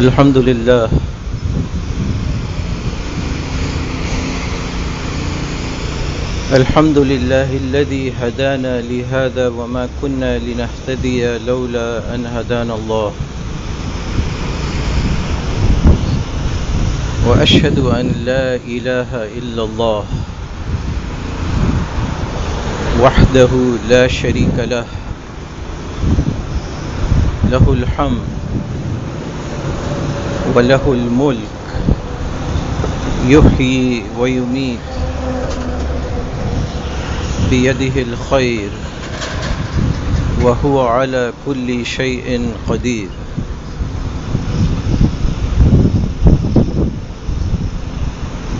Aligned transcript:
الحمد 0.00 0.38
لله. 0.38 0.88
الحمد 6.56 6.98
لله 6.98 7.48
الذي 7.56 8.12
هدانا 8.16 8.80
لهذا 8.80 9.48
وما 9.48 9.88
كنا 10.02 10.38
لنهتدي 10.38 11.38
لولا 11.44 12.14
أن 12.14 12.26
هدانا 12.26 12.74
الله. 12.74 13.12
وأشهد 17.28 17.78
أن 17.78 18.06
لا 18.24 18.56
إله 18.56 19.10
إلا 19.36 19.62
الله. 19.68 20.04
وحده 23.04 23.52
لا 23.92 24.08
شريك 24.08 24.56
له. 24.56 24.84
له 27.52 27.64
الحمد. 27.68 28.29
وله 30.54 30.92
الملك 30.92 31.56
يحيي 33.26 34.02
ويميت 34.18 34.78
بيده 37.50 38.02
الخير 38.02 38.70
وهو 40.42 40.86
على 40.86 41.32
كل 41.46 41.86
شيء 41.86 42.54
قدير. 42.68 43.08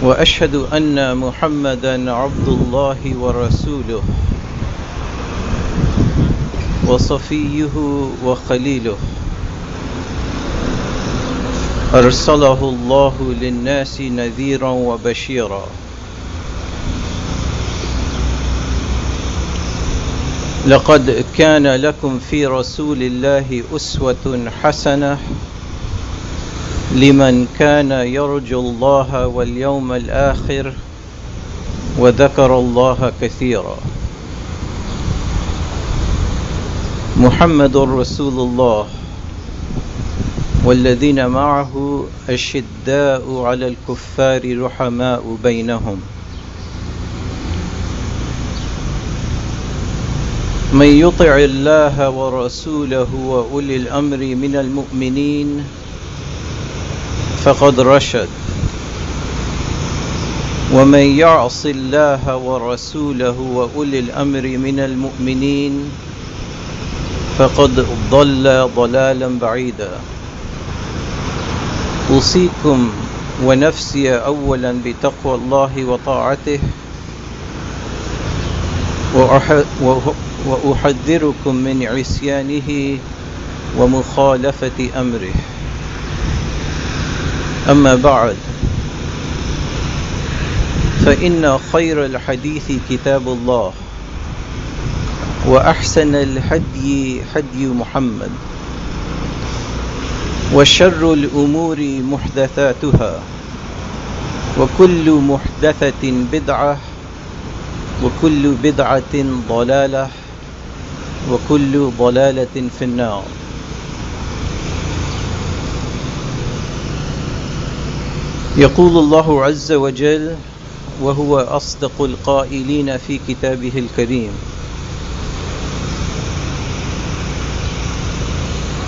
وأشهد 0.02 0.54
أن 0.54 1.16
محمدا 1.16 2.12
عبد 2.12 2.48
الله 2.48 3.00
ورسوله 3.20 4.02
وصفيه 6.86 7.74
وخليله. 8.24 8.96
أرسله 11.94 12.68
الله 12.68 13.34
للناس 13.40 14.00
نذيرا 14.00 14.68
وبشيرا. 14.70 15.66
لقد 20.66 21.24
كان 21.36 21.66
لكم 21.66 22.18
في 22.30 22.46
رسول 22.46 23.02
الله 23.02 23.62
أسوة 23.76 24.50
حسنة 24.62 25.18
لمن 26.94 27.46
كان 27.58 27.90
يرجو 27.90 28.60
الله 28.60 29.26
واليوم 29.26 29.92
الآخر 29.92 30.72
وذكر 31.98 32.58
الله 32.58 33.12
كثيرا. 33.20 33.76
محمد 37.16 37.76
رسول 37.76 38.32
الله. 38.32 38.86
والذين 40.64 41.26
معه 41.26 42.04
أشداء 42.28 43.42
على 43.42 43.66
الكفار 43.66 44.62
رحماء 44.62 45.36
بينهم. 45.42 46.00
من 50.72 50.86
يطع 50.86 51.36
الله 51.36 52.10
ورسوله 52.10 53.08
وأولي 53.14 53.76
الأمر 53.76 54.16
من 54.16 54.56
المؤمنين 54.56 55.64
فقد 57.44 57.80
رشد. 57.80 58.28
ومن 60.72 61.18
يعص 61.18 61.66
الله 61.66 62.36
ورسوله 62.36 63.40
وأولي 63.40 63.98
الأمر 63.98 64.42
من 64.42 64.80
المؤمنين 64.80 65.90
فقد 67.38 67.86
ضل 68.10 68.68
ضلالا 68.76 69.28
بعيدا. 69.40 70.19
أوصيكم 72.10 72.90
ونفسي 73.44 74.16
اولا 74.16 74.74
بتقوى 74.84 75.34
الله 75.34 75.84
وطاعته 75.84 76.60
وأحذركم 80.46 81.54
من 81.54 81.86
عصيانه 81.86 82.98
ومخالفة 83.78 84.88
أمره. 85.00 85.34
أما 87.70 87.94
بعد 87.94 88.36
فإن 91.06 91.58
خير 91.72 92.04
الحديث 92.04 92.72
كتاب 92.90 93.28
الله 93.28 93.72
وأحسن 95.46 96.14
الهدي 96.14 97.22
هدي 97.34 97.66
محمد. 97.66 98.30
وشر 100.54 101.12
الأمور 101.12 101.78
محدثاتها 101.80 103.20
وكل 104.58 105.10
محدثة 105.10 106.02
بدعة 106.32 106.78
وكل 108.04 108.54
بدعة 108.62 109.14
ضلالة 109.48 110.08
وكل 111.30 111.90
ضلالة 111.98 112.56
في 112.78 112.84
النار. 112.84 113.22
يقول 118.56 118.98
الله 118.98 119.44
عز 119.44 119.72
وجل 119.72 120.36
وهو 121.02 121.38
أصدق 121.38 121.92
القائلين 122.00 122.96
في 122.98 123.20
كتابه 123.28 123.72
الكريم 123.76 124.30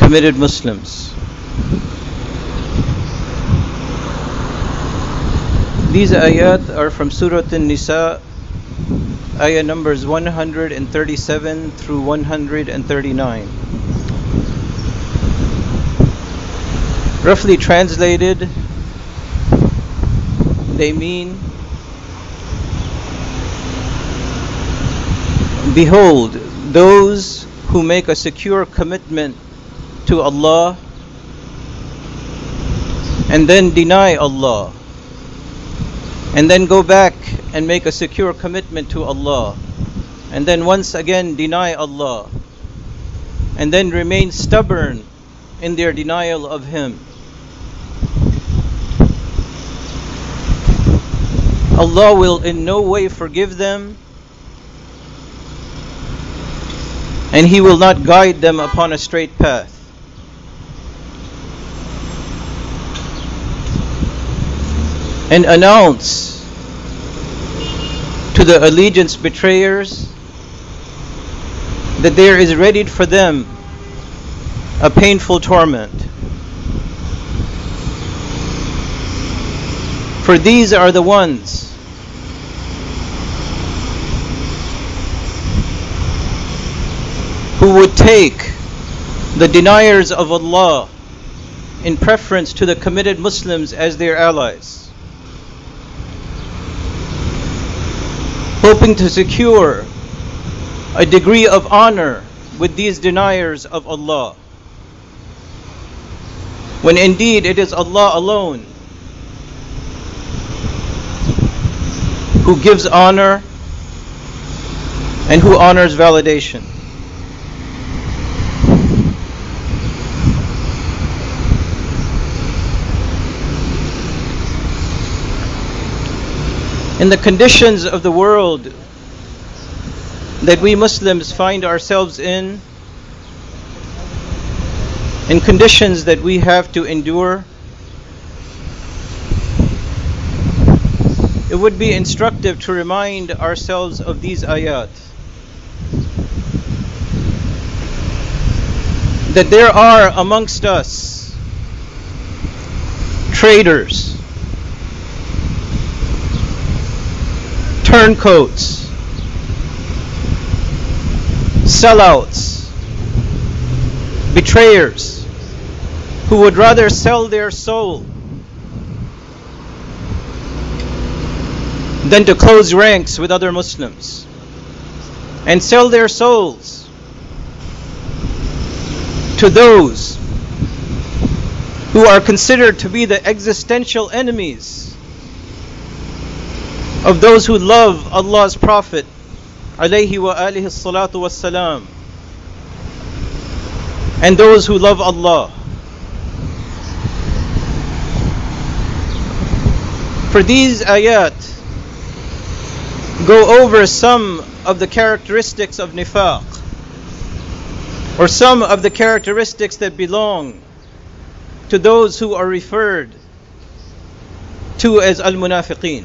committed 0.00 0.34
Muslims. 0.36 1.12
These 5.92 6.12
ayat 6.12 6.74
are 6.74 6.90
from 6.90 7.10
Surah 7.10 7.44
An-Nisa, 7.52 8.18
ayah 9.38 9.62
numbers 9.62 10.06
137 10.06 11.70
through 11.72 12.00
139. 12.00 13.48
Roughly 17.22 17.56
translated, 17.58 18.48
they 20.80 20.92
mean 20.94 21.38
Behold, 25.74 26.32
those 26.72 27.46
who 27.68 27.82
make 27.82 28.08
a 28.08 28.16
secure 28.16 28.64
commitment 28.64 29.36
to 30.10 30.20
Allah 30.20 30.76
and 33.30 33.48
then 33.48 33.70
deny 33.70 34.16
Allah 34.16 34.72
and 36.34 36.50
then 36.50 36.66
go 36.66 36.82
back 36.82 37.14
and 37.54 37.68
make 37.68 37.86
a 37.86 37.92
secure 37.92 38.34
commitment 38.34 38.90
to 38.90 39.04
Allah 39.04 39.56
and 40.32 40.44
then 40.44 40.64
once 40.64 40.96
again 40.96 41.36
deny 41.36 41.74
Allah 41.74 42.28
and 43.56 43.72
then 43.72 43.90
remain 43.90 44.32
stubborn 44.32 45.04
in 45.62 45.76
their 45.76 45.92
denial 45.92 46.44
of 46.44 46.64
Him. 46.64 46.98
Allah 51.78 52.16
will 52.18 52.42
in 52.42 52.64
no 52.64 52.82
way 52.82 53.06
forgive 53.06 53.56
them 53.58 53.96
and 57.32 57.46
He 57.46 57.60
will 57.60 57.78
not 57.78 58.02
guide 58.02 58.40
them 58.40 58.58
upon 58.58 58.92
a 58.92 58.98
straight 58.98 59.38
path. 59.38 59.69
And 65.30 65.44
announce 65.44 66.40
to 68.34 68.44
the 68.44 68.58
allegiance 68.62 69.16
betrayers 69.16 70.12
that 72.00 72.16
there 72.16 72.38
is 72.38 72.54
ready 72.54 72.84
for 72.84 73.06
them 73.06 73.46
a 74.82 74.90
painful 74.90 75.40
torment. 75.40 75.92
For 80.24 80.38
these 80.38 80.72
are 80.72 80.92
the 80.92 81.02
ones 81.02 81.70
who 87.58 87.74
would 87.74 87.94
take 87.94 88.52
the 89.36 89.46
deniers 89.46 90.12
of 90.12 90.32
Allah 90.32 90.88
in 91.84 91.98
preference 91.98 92.54
to 92.54 92.64
the 92.64 92.74
committed 92.74 93.18
Muslims 93.18 93.74
as 93.74 93.98
their 93.98 94.16
allies, 94.16 94.79
hoping 98.60 98.94
to 98.94 99.08
secure 99.08 99.84
a 100.94 101.06
degree 101.06 101.46
of 101.46 101.72
honor 101.72 102.24
with 102.58 102.76
these 102.76 102.98
deniers 102.98 103.64
of 103.64 103.86
Allah. 103.86 104.34
When 106.82 106.96
indeed 106.96 107.46
it 107.46 107.58
is 107.58 107.72
Allah 107.72 108.12
alone 108.14 108.66
who 112.44 112.60
gives 112.60 112.86
honor 112.86 113.42
and 115.28 115.40
who 115.40 115.56
honors 115.56 115.96
validation. 115.96 116.62
In 127.00 127.08
the 127.08 127.16
conditions 127.16 127.86
of 127.86 128.02
the 128.02 128.10
world 128.10 128.64
that 130.42 130.60
we 130.60 130.74
Muslims 130.74 131.32
find 131.32 131.64
ourselves 131.64 132.18
in, 132.18 132.60
in 135.30 135.40
conditions 135.40 136.04
that 136.04 136.20
we 136.20 136.40
have 136.40 136.70
to 136.72 136.84
endure, 136.84 137.46
it 141.50 141.58
would 141.58 141.78
be 141.78 141.90
instructive 141.94 142.60
to 142.64 142.72
remind 142.72 143.30
ourselves 143.30 144.02
of 144.02 144.20
these 144.20 144.42
ayat. 144.42 144.90
That 149.32 149.48
there 149.48 149.70
are 149.70 150.12
amongst 150.14 150.66
us 150.66 151.34
traitors 153.32 154.19
turncoats, 157.90 158.86
sellouts, 161.66 162.70
betrayers 164.32 165.26
who 166.28 166.42
would 166.42 166.56
rather 166.56 166.88
sell 166.88 167.26
their 167.26 167.50
soul 167.50 168.04
than 172.08 172.24
to 172.26 172.36
close 172.36 172.72
ranks 172.72 173.18
with 173.18 173.32
other 173.32 173.50
Muslims 173.50 174.24
and 175.46 175.60
sell 175.60 175.88
their 175.88 176.06
souls 176.06 176.88
to 179.40 179.50
those 179.50 180.16
who 181.92 182.06
are 182.06 182.20
considered 182.20 182.78
to 182.78 182.88
be 182.88 183.06
the 183.06 183.26
existential 183.26 184.08
enemies 184.10 184.89
of 187.04 187.20
those 187.20 187.46
who 187.46 187.58
love 187.58 188.12
Allah's 188.12 188.56
Prophet 188.56 189.06
alayhi 189.78 190.18
wa 190.18 190.34
alihi 190.34 190.66
salatu 190.66 191.86
and 194.22 194.36
those 194.36 194.66
who 194.66 194.78
love 194.78 195.00
Allah. 195.00 195.50
For 200.30 200.42
these 200.42 200.82
ayat 200.82 201.32
go 203.26 203.62
over 203.62 203.86
some 203.86 204.44
of 204.66 204.78
the 204.78 204.86
characteristics 204.86 205.78
of 205.78 205.92
nifaq 205.92 206.44
or 208.18 208.28
some 208.28 208.62
of 208.62 208.82
the 208.82 208.90
characteristics 208.90 209.76
that 209.76 209.96
belong 209.96 210.60
to 211.70 211.78
those 211.78 212.18
who 212.18 212.34
are 212.34 212.46
referred 212.46 213.10
to 214.78 215.00
as 215.00 215.20
al-munafiqeen. 215.20 216.04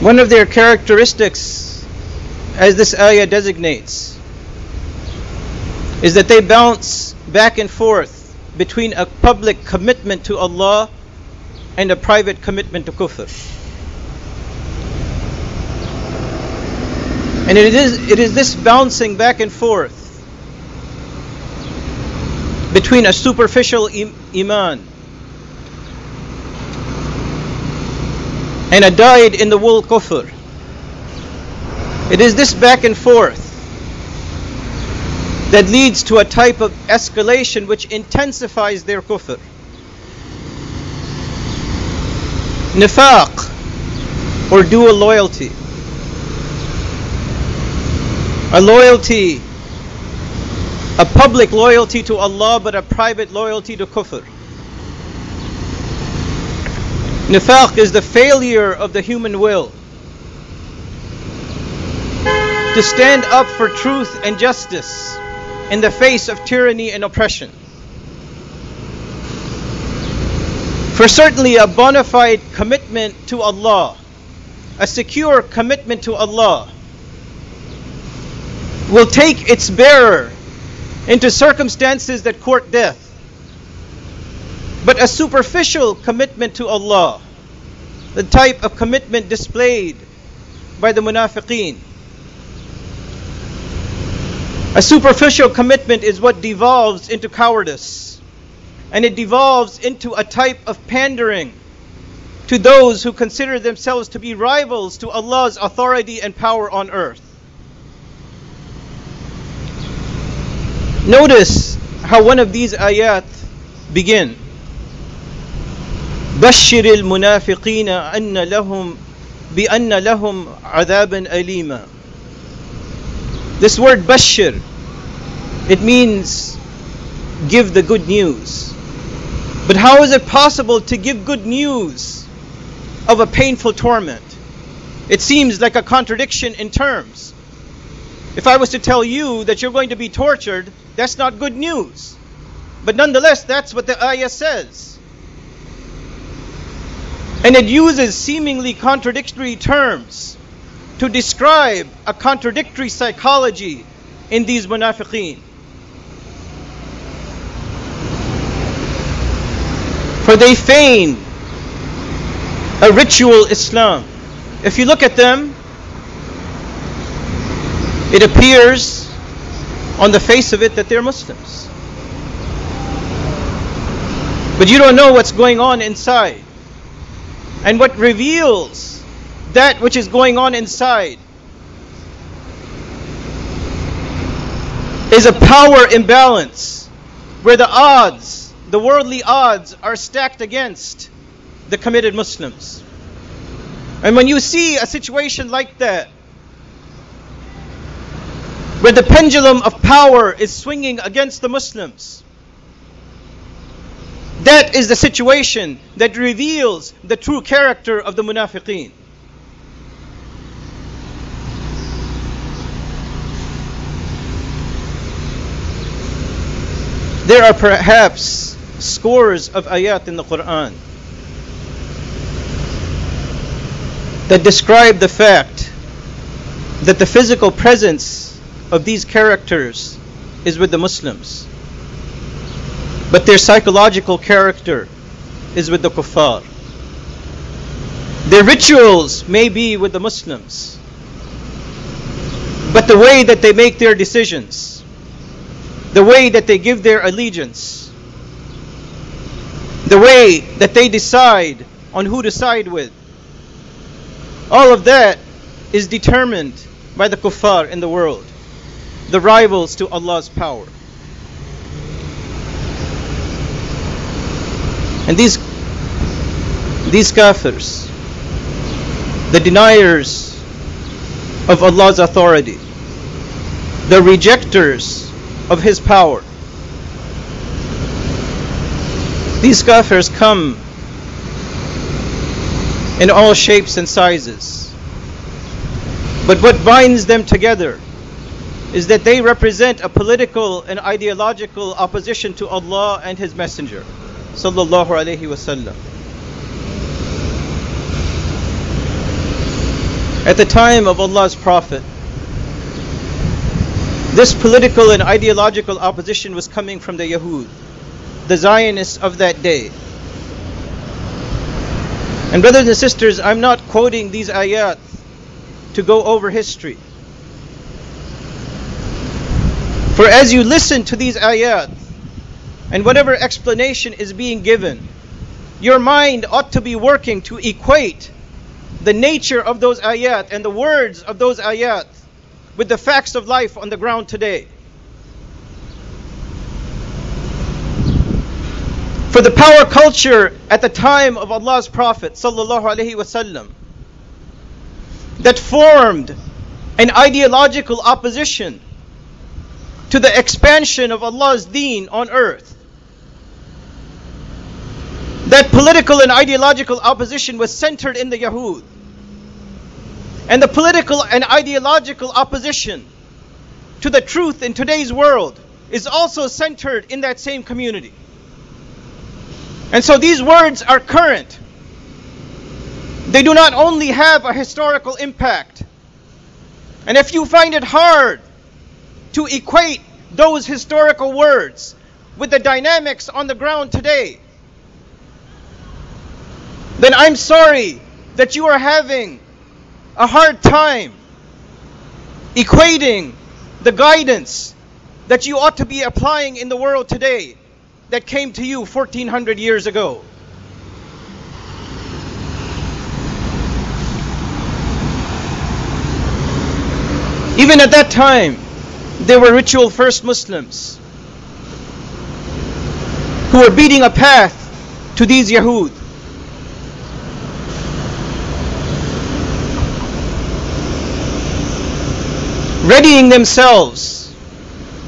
One 0.00 0.18
of 0.18 0.28
their 0.28 0.44
characteristics, 0.44 1.86
as 2.56 2.76
this 2.76 2.94
ayah 2.98 3.26
designates, 3.26 4.18
is 6.02 6.14
that 6.14 6.28
they 6.28 6.40
bounce 6.40 7.14
back 7.28 7.56
and 7.58 7.70
forth 7.70 8.36
between 8.58 8.92
a 8.92 9.06
public 9.06 9.64
commitment 9.64 10.24
to 10.26 10.36
Allah 10.36 10.90
and 11.78 11.90
a 11.90 11.96
private 11.96 12.42
commitment 12.42 12.86
to 12.86 12.92
kufr. 12.92 13.28
And 17.48 17.56
it 17.56 17.74
is, 17.74 18.10
it 18.10 18.18
is 18.18 18.34
this 18.34 18.54
bouncing 18.54 19.16
back 19.16 19.40
and 19.40 19.50
forth 19.50 19.96
between 22.74 23.06
a 23.06 23.12
superficial 23.12 23.88
Im- 23.88 24.14
iman 24.36 24.89
and 28.70 28.84
a 28.84 28.90
died 28.90 29.34
in 29.34 29.48
the 29.48 29.58
wool 29.58 29.82
kufr. 29.82 30.30
It 32.12 32.20
is 32.20 32.34
this 32.34 32.54
back 32.54 32.84
and 32.84 32.96
forth 32.96 33.48
that 35.50 35.68
leads 35.68 36.04
to 36.04 36.18
a 36.18 36.24
type 36.24 36.60
of 36.60 36.70
escalation 36.86 37.66
which 37.66 37.86
intensifies 37.86 38.84
their 38.84 39.02
kufr. 39.02 39.38
Nifaq 42.74 44.52
or 44.52 44.62
dual 44.62 44.94
loyalty. 44.94 45.50
A 48.52 48.60
loyalty, 48.60 49.40
a 50.98 51.04
public 51.04 51.50
loyalty 51.50 52.02
to 52.04 52.16
Allah 52.16 52.60
but 52.62 52.76
a 52.76 52.82
private 52.82 53.32
loyalty 53.32 53.76
to 53.76 53.86
kufr. 53.86 54.24
Nifaq 57.30 57.78
is 57.78 57.92
the 57.92 58.02
failure 58.02 58.72
of 58.72 58.92
the 58.92 59.00
human 59.00 59.38
will 59.38 59.70
to 62.74 62.82
stand 62.82 63.24
up 63.26 63.46
for 63.46 63.68
truth 63.68 64.20
and 64.24 64.36
justice 64.36 65.16
in 65.70 65.80
the 65.80 65.92
face 65.92 66.28
of 66.28 66.44
tyranny 66.44 66.90
and 66.90 67.04
oppression. 67.04 67.48
For 70.96 71.06
certainly 71.06 71.54
a 71.54 71.68
bona 71.68 72.02
fide 72.02 72.40
commitment 72.52 73.14
to 73.28 73.42
Allah, 73.42 73.96
a 74.80 74.88
secure 74.88 75.40
commitment 75.40 76.02
to 76.02 76.14
Allah, 76.14 76.68
will 78.90 79.06
take 79.06 79.48
its 79.48 79.70
bearer 79.70 80.32
into 81.06 81.30
circumstances 81.30 82.24
that 82.24 82.40
court 82.40 82.72
death. 82.72 83.09
But 84.84 85.02
a 85.02 85.06
superficial 85.06 85.94
commitment 85.94 86.54
to 86.56 86.66
Allah, 86.66 87.20
the 88.14 88.22
type 88.22 88.64
of 88.64 88.76
commitment 88.76 89.28
displayed 89.28 89.96
by 90.80 90.92
the 90.92 91.00
munafiqeen, 91.00 91.76
a 94.74 94.82
superficial 94.82 95.50
commitment 95.50 96.04
is 96.04 96.20
what 96.20 96.40
devolves 96.40 97.08
into 97.08 97.28
cowardice, 97.28 98.20
and 98.92 99.04
it 99.04 99.16
devolves 99.16 99.78
into 99.80 100.14
a 100.14 100.24
type 100.24 100.60
of 100.66 100.86
pandering 100.86 101.52
to 102.46 102.56
those 102.56 103.02
who 103.02 103.12
consider 103.12 103.58
themselves 103.58 104.10
to 104.10 104.18
be 104.18 104.34
rivals 104.34 104.98
to 104.98 105.10
Allah's 105.10 105.56
authority 105.56 106.22
and 106.22 106.34
power 106.34 106.70
on 106.70 106.90
earth. 106.90 107.20
Notice 111.06 111.76
how 112.02 112.22
one 112.22 112.38
of 112.38 112.52
these 112.52 112.72
ayat 112.72 113.24
begin. 113.92 114.36
بشر 116.41 116.85
المنافقين 116.85 117.89
أن 117.89 118.37
لهم 118.37 118.95
بأن 119.55 119.93
لهم 119.93 120.45
عذابا 120.63 121.17
أليما 121.39 121.85
This 123.59 123.79
word 123.79 124.01
bashir, 124.01 124.59
it 125.69 125.81
means 125.81 126.57
give 127.47 127.73
the 127.73 127.81
good 127.81 128.05
news. 128.07 128.73
But 129.67 129.77
how 129.77 130.03
is 130.03 130.11
it 130.11 130.27
possible 130.27 130.81
to 130.81 130.97
give 130.97 131.25
good 131.25 131.45
news 131.45 132.27
of 133.07 133.21
a 133.21 133.25
painful 133.25 133.71
torment? 133.71 134.21
It 135.07 135.21
seems 135.21 135.61
like 135.61 135.75
a 135.75 135.81
contradiction 135.83 136.55
in 136.55 136.69
terms. 136.69 137.33
If 138.35 138.45
I 138.45 138.57
was 138.57 138.69
to 138.71 138.79
tell 138.79 139.03
you 139.03 139.45
that 139.45 139.61
you're 139.61 139.71
going 139.71 139.89
to 139.89 139.95
be 139.95 140.09
tortured, 140.09 140.69
that's 140.97 141.17
not 141.17 141.39
good 141.39 141.55
news. 141.55 142.15
But 142.83 142.95
nonetheless, 142.95 143.43
that's 143.43 143.73
what 143.73 143.87
the 143.87 144.03
ayah 144.03 144.29
says. 144.29 144.88
And 147.42 147.56
it 147.56 147.64
uses 147.64 148.16
seemingly 148.16 148.74
contradictory 148.74 149.56
terms 149.56 150.36
to 150.98 151.08
describe 151.08 151.88
a 152.06 152.12
contradictory 152.12 152.90
psychology 152.90 153.84
in 154.30 154.44
these 154.44 154.66
munafiqeen. 154.66 155.38
For 160.24 160.36
they 160.36 160.54
feign 160.54 161.16
a 162.82 162.92
ritual 162.92 163.46
Islam. 163.46 164.04
If 164.62 164.78
you 164.78 164.84
look 164.84 165.02
at 165.02 165.16
them, 165.16 165.54
it 168.12 168.22
appears 168.22 169.10
on 169.98 170.12
the 170.12 170.20
face 170.20 170.52
of 170.52 170.62
it 170.62 170.76
that 170.76 170.88
they're 170.88 171.02
Muslims. 171.02 171.68
But 174.58 174.70
you 174.70 174.76
don't 174.76 174.94
know 174.94 175.12
what's 175.14 175.32
going 175.32 175.58
on 175.58 175.80
inside. 175.80 176.42
And 177.64 177.78
what 177.78 177.96
reveals 177.96 179.04
that 179.52 179.80
which 179.80 179.96
is 179.96 180.08
going 180.08 180.38
on 180.38 180.54
inside 180.54 181.18
is 185.12 185.26
a 185.26 185.32
power 185.32 185.86
imbalance 185.92 186.86
where 187.42 187.56
the 187.56 187.68
odds, 187.68 188.54
the 188.70 188.78
worldly 188.78 189.22
odds, 189.22 189.76
are 189.82 189.96
stacked 189.96 190.40
against 190.40 191.10
the 191.68 191.76
committed 191.76 192.14
Muslims. 192.14 192.82
And 194.02 194.16
when 194.16 194.28
you 194.28 194.40
see 194.40 194.76
a 194.76 194.86
situation 194.86 195.50
like 195.50 195.78
that, 195.78 196.08
where 198.80 198.92
the 198.92 199.02
pendulum 199.02 199.62
of 199.62 199.82
power 199.82 200.32
is 200.32 200.54
swinging 200.54 201.00
against 201.00 201.42
the 201.42 201.48
Muslims, 201.48 202.22
that 204.44 204.74
is 204.74 204.88
the 204.88 204.96
situation 204.96 205.78
that 205.96 206.16
reveals 206.16 206.92
the 207.04 207.16
true 207.16 207.42
character 207.42 208.00
of 208.00 208.16
the 208.16 208.22
munafiqeen. 208.22 208.92
There 217.26 217.44
are 217.44 217.54
perhaps 217.54 218.56
scores 218.80 219.50
of 219.50 219.66
ayat 219.66 220.08
in 220.08 220.16
the 220.16 220.24
Quran 220.24 220.72
that 224.28 224.42
describe 224.42 224.98
the 224.98 225.08
fact 225.08 225.70
that 226.82 226.98
the 226.98 227.06
physical 227.06 227.50
presence 227.50 228.40
of 228.72 228.84
these 228.84 229.04
characters 229.04 229.98
is 230.44 230.58
with 230.58 230.70
the 230.70 230.78
Muslims. 230.78 231.49
But 233.10 233.26
their 233.26 233.38
psychological 233.38 234.18
character 234.18 234.86
is 235.56 235.70
with 235.70 235.82
the 235.82 235.90
kuffar. 235.90 236.44
Their 238.30 238.44
rituals 238.44 239.26
may 239.26 239.48
be 239.48 239.76
with 239.76 239.92
the 239.92 239.98
Muslims. 239.98 240.78
But 242.72 242.86
the 242.86 242.96
way 242.96 243.24
that 243.24 243.42
they 243.42 243.52
make 243.52 243.78
their 243.78 243.96
decisions, 243.96 244.84
the 245.92 246.04
way 246.04 246.28
that 246.28 246.46
they 246.46 246.58
give 246.58 246.84
their 246.84 247.04
allegiance, 247.04 247.90
the 249.88 249.98
way 249.98 250.40
that 250.58 250.72
they 250.72 250.88
decide 250.88 251.66
on 251.92 252.06
who 252.06 252.22
to 252.22 252.30
side 252.30 252.68
with, 252.68 252.92
all 254.52 254.72
of 254.72 254.84
that 254.84 255.18
is 255.72 255.88
determined 255.88 256.54
by 256.96 257.08
the 257.08 257.16
kuffar 257.16 257.68
in 257.68 257.80
the 257.80 257.88
world, 257.88 258.24
the 259.10 259.20
rivals 259.20 259.74
to 259.76 259.88
Allah's 259.88 260.28
power. 260.28 260.66
And 265.10 265.18
these 265.18 265.38
these 266.92 267.10
kafirs, 267.10 267.90
the 269.32 269.40
deniers 269.40 270.40
of 271.48 271.64
Allah's 271.64 271.98
authority, 271.98 272.60
the 273.88 274.00
rejectors 274.00 275.10
of 275.50 275.60
His 275.60 275.80
power, 275.80 276.20
these 279.40 279.64
kafirs 279.64 280.14
come 280.14 280.56
in 283.00 283.10
all 283.10 283.34
shapes 283.34 283.78
and 283.78 283.88
sizes. 283.88 284.72
But 286.28 286.40
what 286.40 286.64
binds 286.64 287.06
them 287.06 287.24
together 287.24 287.80
is 288.72 288.86
that 288.86 289.02
they 289.02 289.20
represent 289.20 289.80
a 289.80 289.88
political 289.88 290.62
and 290.62 290.78
ideological 290.78 291.74
opposition 291.74 292.32
to 292.34 292.46
Allah 292.46 293.00
and 293.02 293.18
His 293.18 293.34
Messenger 293.34 293.84
sallallahu 294.34 294.88
alaihi 294.88 295.28
wasallam. 295.28 295.74
At 300.26 300.36
the 300.36 300.44
time 300.44 300.86
of 300.86 301.00
Allah's 301.00 301.34
Prophet, 301.34 301.82
this 304.14 304.34
political 304.34 304.90
and 304.90 305.02
ideological 305.02 305.78
opposition 305.78 306.34
was 306.34 306.46
coming 306.46 306.78
from 306.78 306.96
the 306.96 307.04
Yahud, 307.04 307.46
the 308.28 308.36
Zionists 308.36 308.98
of 308.98 309.18
that 309.18 309.42
day. 309.42 309.70
And 312.32 312.42
brothers 312.42 312.68
and 312.68 312.76
sisters, 312.76 313.18
I'm 313.18 313.40
not 313.40 313.60
quoting 313.68 314.10
these 314.10 314.28
ayat 314.28 314.78
to 315.74 315.82
go 315.82 316.04
over 316.04 316.28
history. 316.30 316.76
For 319.96 320.06
as 320.06 320.32
you 320.32 320.44
listen 320.44 320.84
to 320.84 320.96
these 320.96 321.16
ayat, 321.16 321.70
and 322.70 322.84
whatever 322.84 323.14
explanation 323.14 323.92
is 323.92 324.12
being 324.12 324.42
given, 324.42 324.86
your 325.60 325.78
mind 325.78 326.26
ought 326.30 326.52
to 326.52 326.60
be 326.60 326.76
working 326.76 327.22
to 327.22 327.38
equate 327.38 328.10
the 328.82 328.92
nature 328.92 329.42
of 329.42 329.60
those 329.60 329.80
ayat 329.80 330.28
and 330.30 330.44
the 330.44 330.50
words 330.50 331.02
of 331.02 331.18
those 331.18 331.38
ayat 331.38 331.86
with 332.56 332.68
the 332.68 332.78
facts 332.78 333.14
of 333.14 333.28
life 333.28 333.58
on 333.58 333.68
the 333.68 333.76
ground 333.76 334.08
today. 334.08 334.46
For 339.10 339.22
the 339.22 339.32
power 339.32 339.64
culture 339.64 340.32
at 340.48 340.62
the 340.62 340.68
time 340.68 341.18
of 341.18 341.32
Allah's 341.32 341.66
Prophet 341.66 342.12
wasallam 342.12 343.48
that 345.18 345.38
formed 345.38 346.14
an 346.78 346.90
ideological 346.92 347.80
opposition 347.80 348.60
to 349.90 349.98
the 349.98 350.18
expansion 350.18 350.92
of 350.92 351.02
Allah's 351.02 351.44
deen 351.44 351.88
on 351.88 352.08
earth 352.08 352.56
that 355.30 355.50
political 355.50 356.02
and 356.02 356.10
ideological 356.10 356.80
opposition 356.80 357.38
was 357.38 357.56
centered 357.56 357.96
in 357.96 358.10
the 358.10 358.18
Yahud. 358.18 358.64
And 360.28 360.42
the 360.42 360.48
political 360.48 361.04
and 361.04 361.24
ideological 361.24 362.10
opposition 362.10 362.84
to 363.82 363.90
the 363.90 364.00
truth 364.00 364.42
in 364.42 364.54
today's 364.54 364.92
world 364.92 365.38
is 365.70 365.86
also 365.86 366.26
centered 366.26 366.90
in 366.90 367.02
that 367.02 367.20
same 367.20 367.44
community. 367.44 367.92
And 369.72 369.84
so 369.84 369.98
these 369.98 370.20
words 370.20 370.62
are 370.62 370.80
current. 370.80 371.38
They 373.06 373.22
do 373.22 373.32
not 373.32 373.54
only 373.54 373.88
have 373.88 374.24
a 374.24 374.32
historical 374.32 374.96
impact. 374.96 375.62
And 376.86 376.98
if 376.98 377.14
you 377.14 377.24
find 377.24 377.54
it 377.54 377.62
hard 377.62 378.20
to 379.12 379.26
equate 379.26 379.80
those 380.10 380.44
historical 380.44 381.12
words 381.12 381.76
with 382.16 382.30
the 382.30 382.40
dynamics 382.40 383.08
on 383.08 383.28
the 383.28 383.36
ground 383.36 383.70
today, 383.70 384.18
then 386.80 386.94
I'm 386.94 387.16
sorry 387.16 387.80
that 388.16 388.36
you 388.36 388.46
are 388.46 388.58
having 388.58 389.20
a 389.96 390.06
hard 390.06 390.42
time 390.42 390.92
equating 392.34 393.12
the 393.62 393.72
guidance 393.72 394.54
that 395.08 395.26
you 395.26 395.38
ought 395.38 395.58
to 395.58 395.66
be 395.66 395.82
applying 395.82 396.36
in 396.36 396.48
the 396.48 396.56
world 396.56 396.88
today 396.88 397.36
that 397.90 398.06
came 398.06 398.32
to 398.32 398.46
you 398.46 398.60
1400 398.60 399.38
years 399.38 399.66
ago. 399.66 400.02
Even 407.38 407.60
at 407.60 407.72
that 407.72 407.90
time, 407.90 408.36
there 409.00 409.18
were 409.18 409.32
ritual 409.32 409.70
first 409.70 410.04
Muslims 410.04 410.78
who 413.30 413.38
were 413.40 413.50
beating 413.50 413.82
a 413.82 413.90
path 413.90 414.36
to 414.96 415.06
these 415.06 415.30
Yahud. 415.30 415.79
Readying 422.70 423.08
themselves 423.08 424.14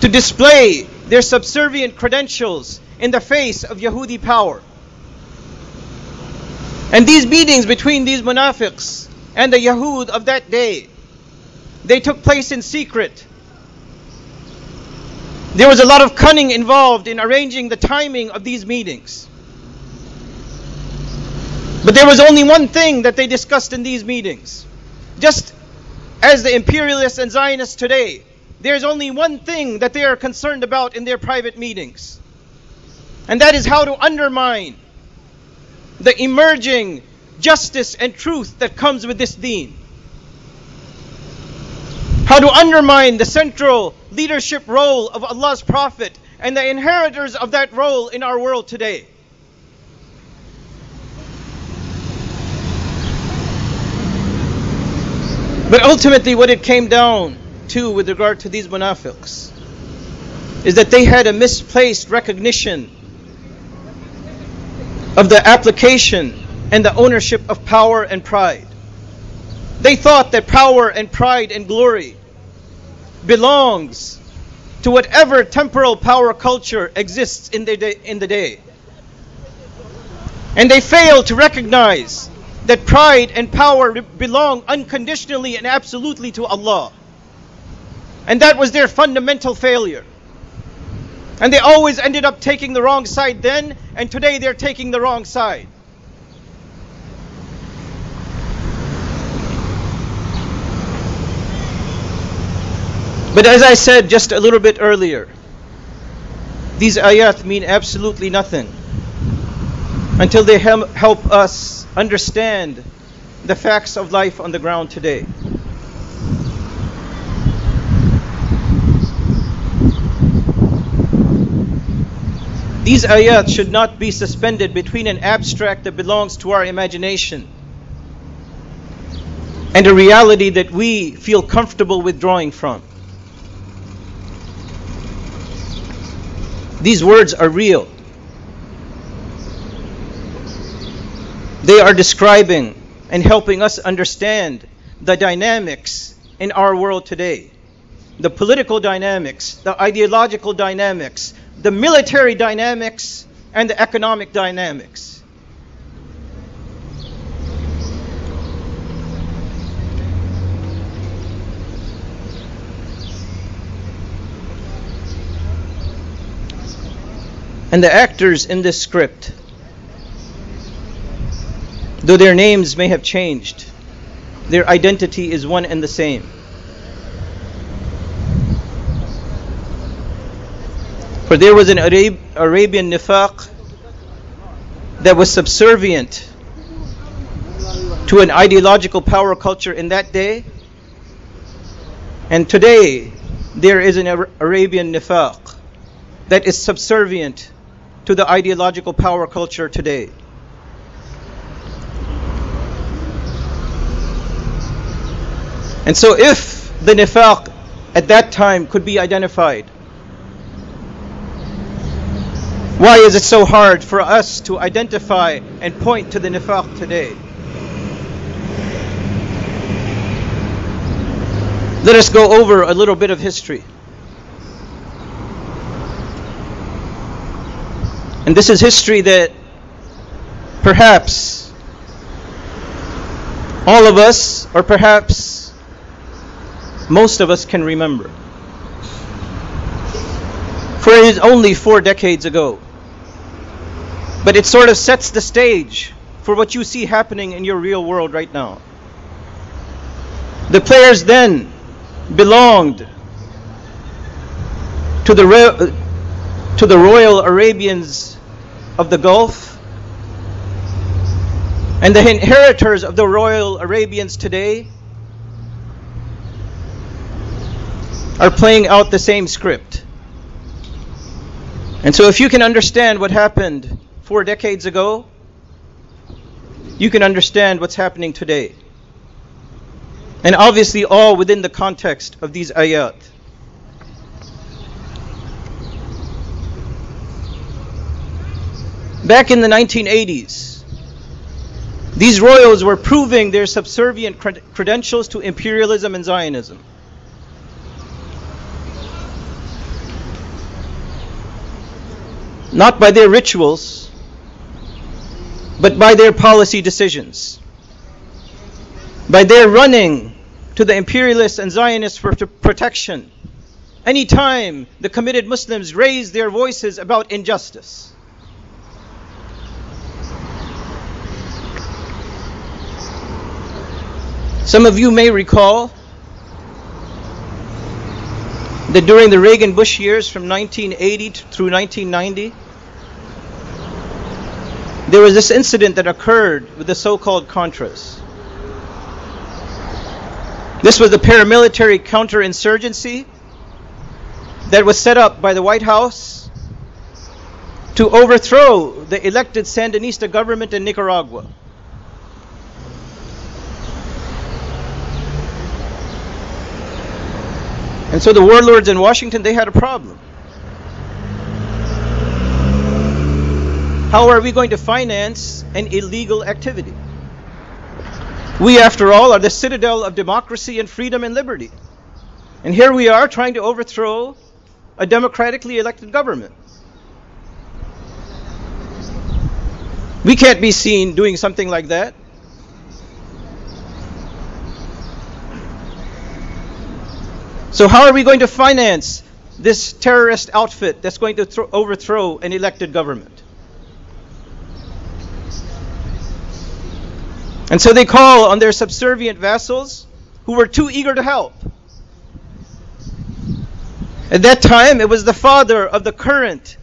to 0.01 0.09
display 0.09 0.83
their 1.09 1.23
subservient 1.23 1.97
credentials 1.97 2.81
in 2.99 3.11
the 3.11 3.21
face 3.21 3.65
of 3.65 3.79
Yahudi 3.79 4.23
power. 4.23 4.63
And 6.93 7.07
these 7.07 7.27
meetings 7.27 7.67
between 7.67 8.05
these 8.05 8.23
munafiqs 8.23 9.09
and 9.35 9.53
the 9.53 9.59
Yahud 9.59 10.11
of 10.11 10.27
that 10.27 10.51
day, 10.51 10.89
they 11.85 12.01
took 12.01 12.23
place 12.23 12.53
in 12.53 12.63
secret 12.63 13.27
There 15.55 15.69
was 15.69 15.81
a 15.81 15.85
lot 15.87 16.01
of 16.01 16.15
cunning 16.15 16.51
involved 16.51 17.07
in 17.07 17.21
arranging 17.21 17.69
the 17.69 17.77
timing 17.77 18.31
of 18.31 18.43
these 18.43 18.65
meetings. 18.65 19.29
But 21.85 21.95
there 21.95 22.07
was 22.07 22.21
only 22.21 22.43
one 22.43 22.69
thing 22.69 23.03
that 23.03 23.17
they 23.17 23.27
discussed 23.27 23.75
in 23.75 23.83
these 23.83 24.03
meetings. 24.03 24.65
Just 25.19 25.53
as 26.23 26.45
the 26.45 26.55
imperialists 26.55 27.19
and 27.19 27.31
Zionists 27.31 27.75
today, 27.75 28.23
there's 28.61 28.85
only 28.85 29.11
one 29.11 29.41
thing 29.41 29.81
that 29.81 29.93
they 29.93 30.05
are 30.05 30.17
concerned 30.17 30.63
about 30.63 30.95
in 30.95 31.05
their 31.05 31.19
private 31.19 31.59
meetings. 31.59 32.21
And 33.27 33.41
that 33.41 33.57
is 33.57 33.67
how 33.67 33.85
to 33.85 34.01
undermine 34.01 34.77
the 36.01 36.21
emerging 36.23 37.03
justice 37.41 37.97
and 37.97 38.15
truth 38.15 38.61
that 38.61 38.77
comes 38.77 39.07
with 39.07 39.19
this 39.19 39.35
deen. 39.35 39.77
How 42.27 42.39
to 42.39 42.49
undermine 42.49 43.19
the 43.19 43.25
central 43.25 43.95
leadership 44.13 44.63
role 44.69 45.09
of 45.09 45.25
Allah's 45.25 45.61
Prophet 45.61 46.17
and 46.39 46.57
the 46.57 46.67
inheritors 46.67 47.35
of 47.35 47.51
that 47.51 47.73
role 47.73 48.09
in 48.09 48.23
our 48.23 48.39
world 48.39 48.69
today. 48.69 49.07
But 55.73 55.85
ultimately, 55.85 56.35
what 56.35 56.51
it 56.51 56.63
came 56.63 56.89
down 56.89 57.39
to 57.69 57.91
with 57.91 58.07
regard 58.07 58.41
to 58.41 58.51
these 58.51 58.69
munafiqs 58.69 59.51
is 60.67 60.75
that 60.75 60.91
they 60.91 61.07
had 61.07 61.27
a 61.27 61.33
misplaced 61.33 62.11
recognition 62.11 62.91
of 65.17 65.31
the 65.31 65.41
application 65.43 66.39
and 66.71 66.85
the 66.85 66.95
ownership 66.95 67.49
of 67.49 67.65
power 67.65 68.03
and 68.03 68.23
pride. 68.23 68.67
They 69.81 69.97
thought 69.97 70.33
that 70.33 70.47
power 70.47 70.91
and 70.91 71.11
pride 71.11 71.51
and 71.51 71.67
glory 71.67 72.19
belongs 73.25 74.21
to 74.83 74.91
whatever 74.91 75.43
temporal 75.43 75.97
power 75.97 76.35
culture 76.35 76.93
exists 76.95 77.49
in 77.49 77.65
the 77.65 77.79
day, 77.79 77.99
in 78.05 78.19
the 78.19 78.27
day. 78.27 78.61
And 80.55 80.71
they 80.71 80.83
failed 80.83 81.29
to 81.29 81.35
recognize 81.35 82.29
that 82.67 82.87
pride 82.87 83.31
and 83.33 83.51
power 83.51 84.01
belong 84.01 84.63
unconditionally 84.69 85.57
and 85.57 85.67
absolutely 85.67 86.31
to 86.33 86.45
Allah. 86.45 86.93
And 88.27 88.41
that 88.41 88.57
was 88.57 88.71
their 88.71 88.87
fundamental 88.87 89.55
failure. 89.55 90.05
And 91.41 91.53
they 91.53 91.59
always 91.59 91.99
ended 91.99 92.25
up 92.25 92.41
taking 92.41 92.73
the 92.73 92.83
wrong 92.83 93.05
side 93.05 93.43
then, 93.43 93.77
and 93.97 94.11
today 94.11 94.39
they're 94.39 94.55
taking 94.55 94.93
the 94.93 95.01
wrong 95.01 95.25
side. 95.25 95.67
But 103.35 103.47
as 103.47 103.63
I 103.63 103.75
said 103.75 104.11
just 104.11 104.31
a 104.31 104.39
little 104.39 104.61
bit 104.61 104.77
earlier, 104.79 105.27
these 106.79 106.97
ayat 106.97 107.45
mean 107.45 107.65
absolutely 107.65 108.29
nothing 108.29 108.71
until 110.21 110.45
they 110.45 110.59
help 110.59 111.27
us 111.27 111.82
understand 111.97 112.83
the 113.45 113.55
facts 113.55 113.97
of 113.97 114.13
life 114.13 114.41
on 114.41 114.53
the 114.53 114.59
ground 114.59 114.91
today. 114.91 115.27
These 122.85 123.05
ayat 123.05 123.49
should 123.49 123.71
not 123.71 123.99
be 123.99 124.11
suspended 124.11 124.75
between 124.75 125.07
an 125.07 125.19
abstract 125.19 125.85
that 125.85 125.97
belongs 125.97 126.39
to 126.39 126.51
our 126.51 126.65
imagination 126.65 127.47
and 129.75 129.87
a 129.87 129.95
reality 129.95 130.51
that 130.51 130.71
we 130.71 131.13
feel 131.13 131.43
comfortable 131.43 132.03
withdrawing 132.03 132.51
from. 132.51 132.83
These 136.81 137.05
words 137.05 137.35
are 137.35 137.49
real. 137.49 137.92
They 141.65 141.81
are 141.81 141.95
describing 141.95 142.75
and 143.11 143.23
helping 143.23 143.63
us 143.63 143.79
understand 143.79 144.67
the 145.01 145.17
dynamics 145.17 146.15
in 146.41 146.51
our 146.53 146.75
world 146.75 147.07
today 147.07 147.53
the 148.19 148.31
political 148.31 148.79
dynamics, 148.79 149.55
the 149.65 149.81
ideological 149.81 150.53
dynamics, 150.53 151.35
the 151.61 151.71
military 151.71 152.35
dynamics, 152.35 153.27
and 153.53 153.69
the 153.69 153.81
economic 153.81 154.33
dynamics. 154.33 155.23
And 167.73 167.83
the 167.83 167.93
actors 167.93 168.45
in 168.45 168.61
this 168.61 168.81
script, 168.81 169.33
though 172.03 172.17
their 172.17 172.35
names 172.35 172.77
may 172.77 172.89
have 172.89 173.03
changed, 173.03 173.71
their 174.49 174.69
identity 174.69 175.31
is 175.31 175.47
one 175.47 175.65
and 175.65 175.83
the 175.83 175.89
same. 175.89 176.23
For 181.27 181.37
there 181.39 181.55
was 181.55 181.71
an 181.71 181.79
Arab, 181.79 182.19
Arabian 182.37 182.91
nifaq 182.91 183.49
that 185.01 185.17
was 185.17 185.31
subservient 185.31 186.29
to 188.09 188.21
an 188.21 188.31
ideological 188.31 189.01
power 189.01 189.35
culture 189.35 189.73
in 189.73 189.89
that 189.89 190.13
day. 190.13 190.45
And 192.29 192.49
today, 192.49 193.13
there 193.55 193.81
is 193.81 193.97
an 193.97 194.07
Arabian 194.07 194.93
nifaq 194.93 195.55
that 196.29 196.47
is 196.47 196.63
subservient 196.63 197.51
to 198.05 198.15
the 198.15 198.29
ideological 198.29 198.93
power 198.93 199.27
culture 199.27 199.69
today. 199.69 200.11
And 205.85 205.97
so, 205.97 206.17
if 206.17 206.79
the 206.81 206.95
nifaq 206.95 207.53
at 207.95 208.09
that 208.09 208.31
time 208.31 208.67
could 208.67 208.85
be 208.85 208.99
identified, 208.99 209.65
why 212.79 212.99
is 212.99 213.17
it 213.17 213.23
so 213.23 213.45
hard 213.45 213.83
for 213.83 214.01
us 214.01 214.41
to 214.43 214.59
identify 214.59 215.41
and 215.61 215.79
point 215.81 216.13
to 216.13 216.21
the 216.21 216.29
nifaq 216.29 216.79
today? 216.79 217.17
Let 221.85 221.97
us 221.97 222.11
go 222.11 222.41
over 222.41 222.63
a 222.63 222.75
little 222.75 222.95
bit 222.95 223.11
of 223.11 223.19
history. 223.19 223.65
And 228.25 228.37
this 228.37 228.51
is 228.51 228.61
history 228.61 229.01
that 229.01 229.33
perhaps 230.63 231.53
all 233.67 233.87
of 233.89 233.99
us, 233.99 234.47
or 234.55 234.63
perhaps 234.63 235.42
most 236.93 237.21
of 237.21 237.31
us, 237.31 237.45
can 237.45 237.65
remember. 237.65 238.11
For 240.81 240.93
it 240.93 241.05
is 241.05 241.19
only 241.19 241.55
four 241.55 241.81
decades 241.81 242.25
ago 242.25 242.59
but 244.25 244.37
it 244.37 244.47
sort 244.47 244.69
of 244.69 244.77
sets 244.77 245.11
the 245.11 245.21
stage 245.21 245.93
for 246.23 246.35
what 246.35 246.55
you 246.55 246.63
see 246.65 246.85
happening 246.85 247.33
in 247.33 247.45
your 247.45 247.57
real 247.57 247.85
world 247.85 248.13
right 248.13 248.33
now. 248.33 248.61
The 250.51 250.61
players 250.61 251.05
then 251.05 251.51
belonged 252.15 252.87
to 255.07 255.15
the 255.15 255.75
to 256.59 256.67
the 256.67 256.79
royal 256.79 257.21
Arabians 257.21 258.17
of 258.79 258.91
the 258.91 258.99
Gulf 258.99 259.59
and 261.83 261.97
the 261.97 262.09
inheritors 262.09 262.85
of 262.85 262.95
the 262.95 263.09
royal 263.09 263.59
Arabians 263.59 264.17
today 264.17 264.69
are 268.23 268.31
playing 268.31 268.69
out 268.69 268.93
the 268.93 269.01
same 269.01 269.27
script. 269.27 269.85
And 271.83 271.93
so 271.93 272.07
if 272.07 272.21
you 272.21 272.29
can 272.29 272.41
understand 272.41 273.01
what 273.01 273.11
happened 273.11 273.81
four 274.03 274.23
decades 274.23 274.65
ago, 274.65 275.07
you 276.79 276.89
can 276.89 277.03
understand 277.03 277.59
what's 277.59 277.75
happening 277.75 278.13
today. 278.13 278.55
And 280.23 280.37
obviously, 280.37 280.85
all 280.85 281.17
within 281.17 281.43
the 281.43 281.49
context 281.49 282.17
of 282.23 282.33
these 282.33 282.53
ayat. 282.53 282.95
Back 289.05 289.33
in 289.33 289.41
the 289.41 289.49
1980s, 289.49 290.63
these 291.97 292.21
royals 292.21 292.63
were 292.63 292.77
proving 292.77 293.33
their 293.33 293.47
subservient 293.47 294.21
cred- 294.21 294.43
credentials 294.55 295.09
to 295.09 295.19
imperialism 295.19 295.97
and 295.97 296.05
Zionism. 296.05 296.61
Not 302.53 302.79
by 302.79 302.91
their 302.91 303.09
rituals, 303.09 303.91
but 305.61 305.79
by 305.79 305.95
their 305.95 306.13
policy 306.13 306.61
decisions. 306.61 307.41
By 309.09 309.25
their 309.25 309.49
running 309.49 310.15
to 310.57 310.65
the 310.65 310.75
imperialists 310.75 311.39
and 311.39 311.51
Zionists 311.51 311.99
for 311.99 312.15
protection 312.15 313.11
anytime 313.85 314.67
the 314.81 314.89
committed 314.89 315.27
Muslims 315.27 315.75
raise 315.75 316.13
their 316.13 316.31
voices 316.31 316.79
about 316.79 317.11
injustice. 317.11 317.93
Some 324.45 324.67
of 324.67 324.79
you 324.79 324.91
may 324.91 325.11
recall 325.11 325.71
that 328.71 328.87
during 328.87 329.11
the 329.11 329.19
Reagan 329.19 329.55
Bush 329.55 329.79
years 329.79 330.09
from 330.09 330.29
1980 330.29 331.11
through 331.11 331.51
1990, 331.51 332.35
there 334.93 335.01
was 335.01 335.15
this 335.15 335.31
incident 335.31 335.77
that 335.77 335.87
occurred 335.87 336.47
with 336.59 336.67
the 336.67 336.75
so 336.75 336.99
called 336.99 337.27
Contras. 337.27 337.99
This 340.63 340.79
was 340.79 340.93
a 340.93 340.99
paramilitary 340.99 341.79
counterinsurgency 341.79 343.07
that 344.51 344.67
was 344.67 344.79
set 344.79 344.99
up 344.99 345.23
by 345.23 345.33
the 345.33 345.41
White 345.41 345.63
House 345.63 346.31
to 347.77 347.89
overthrow 347.89 348.85
the 348.85 349.05
elected 349.07 349.47
Sandinista 349.47 350.11
government 350.11 350.53
in 350.53 350.63
Nicaragua. 350.63 351.25
And 357.93 358.03
so 358.03 358.13
the 358.13 358.23
warlords 358.23 358.69
in 358.69 358.79
Washington, 358.79 359.23
they 359.23 359.33
had 359.33 359.49
a 359.49 359.53
problem. 359.53 359.99
How 363.93 364.09
are 364.09 364.23
we 364.23 364.33
going 364.33 364.49
to 364.51 364.57
finance 364.57 365.45
an 365.55 365.67
illegal 365.67 366.25
activity? 366.25 366.73
We, 368.41 368.59
after 368.59 368.91
all, 368.91 369.13
are 369.13 369.19
the 369.19 369.29
citadel 369.29 369.85
of 369.85 369.95
democracy 369.95 370.59
and 370.61 370.71
freedom 370.71 371.05
and 371.05 371.15
liberty. 371.15 371.51
And 372.43 372.55
here 372.55 372.73
we 372.73 372.89
are 372.89 373.07
trying 373.07 373.35
to 373.35 373.41
overthrow 373.41 374.17
a 374.79 374.87
democratically 374.87 375.59
elected 375.59 375.93
government. 375.93 376.33
We 380.07 380.17
can't 380.17 380.41
be 380.41 380.53
seen 380.53 380.95
doing 380.95 381.19
something 381.19 381.49
like 381.49 381.69
that. 381.69 381.93
So, 387.51 387.69
how 387.69 387.89
are 387.89 387.93
we 387.93 388.05
going 388.05 388.21
to 388.21 388.27
finance 388.27 389.03
this 389.39 389.75
terrorist 389.75 390.31
outfit 390.33 390.81
that's 390.81 390.97
going 390.97 391.17
to 391.17 391.27
thro- 391.27 391.51
overthrow 391.53 392.17
an 392.21 392.33
elected 392.33 392.73
government? 392.73 393.12
And 397.53 397.61
so 397.61 397.75
they 397.75 397.85
call 397.85 398.31
on 398.31 398.39
their 398.39 398.51
subservient 398.51 399.19
vassals 399.19 399.87
who 400.25 400.33
were 400.33 400.47
too 400.47 400.71
eager 400.71 400.95
to 400.95 401.03
help. 401.03 401.35
At 404.11 404.23
that 404.23 404.41
time, 404.41 404.81
it 404.81 404.89
was 404.89 405.05
the 405.05 405.13
father 405.13 405.69
of 405.69 405.85
the 405.85 405.93
current 405.93 406.57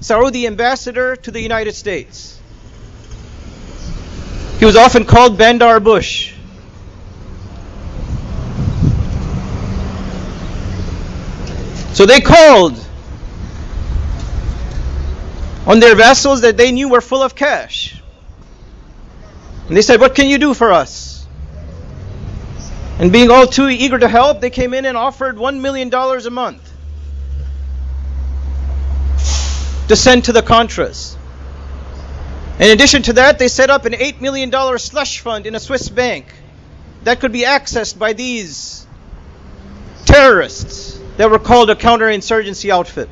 Saudi 0.00 0.46
ambassador 0.46 1.16
to 1.16 1.30
the 1.30 1.40
United 1.40 1.74
States. 1.74 2.40
He 4.58 4.64
was 4.64 4.74
often 4.74 5.04
called 5.04 5.36
Bandar 5.36 5.80
Bush. 5.80 6.32
So 11.92 12.06
they 12.06 12.22
called 12.22 12.82
on 15.66 15.78
their 15.78 15.94
vessels 15.94 16.40
that 16.40 16.56
they 16.56 16.72
knew 16.72 16.88
were 16.88 17.02
full 17.02 17.22
of 17.22 17.34
cash. 17.34 17.95
And 19.68 19.76
they 19.76 19.82
said, 19.82 20.00
What 20.00 20.14
can 20.14 20.28
you 20.28 20.38
do 20.38 20.54
for 20.54 20.72
us? 20.72 21.26
And 22.98 23.12
being 23.12 23.30
all 23.30 23.46
too 23.46 23.68
eager 23.68 23.98
to 23.98 24.08
help, 24.08 24.40
they 24.40 24.50
came 24.50 24.72
in 24.72 24.86
and 24.86 24.96
offered 24.96 25.36
$1 25.36 25.60
million 25.60 25.92
a 25.92 26.30
month 26.30 26.72
to 29.88 29.96
send 29.96 30.24
to 30.24 30.32
the 30.32 30.42
Contras. 30.42 31.16
In 32.58 32.70
addition 32.70 33.02
to 33.02 33.12
that, 33.14 33.38
they 33.38 33.48
set 33.48 33.68
up 33.68 33.84
an 33.84 33.92
$8 33.92 34.22
million 34.22 34.50
slush 34.78 35.20
fund 35.20 35.46
in 35.46 35.54
a 35.54 35.60
Swiss 35.60 35.90
bank 35.90 36.32
that 37.04 37.20
could 37.20 37.32
be 37.32 37.42
accessed 37.42 37.98
by 37.98 38.14
these 38.14 38.86
terrorists 40.06 40.98
that 41.18 41.30
were 41.30 41.38
called 41.38 41.68
a 41.68 41.74
counterinsurgency 41.74 42.70
outfit. 42.70 43.10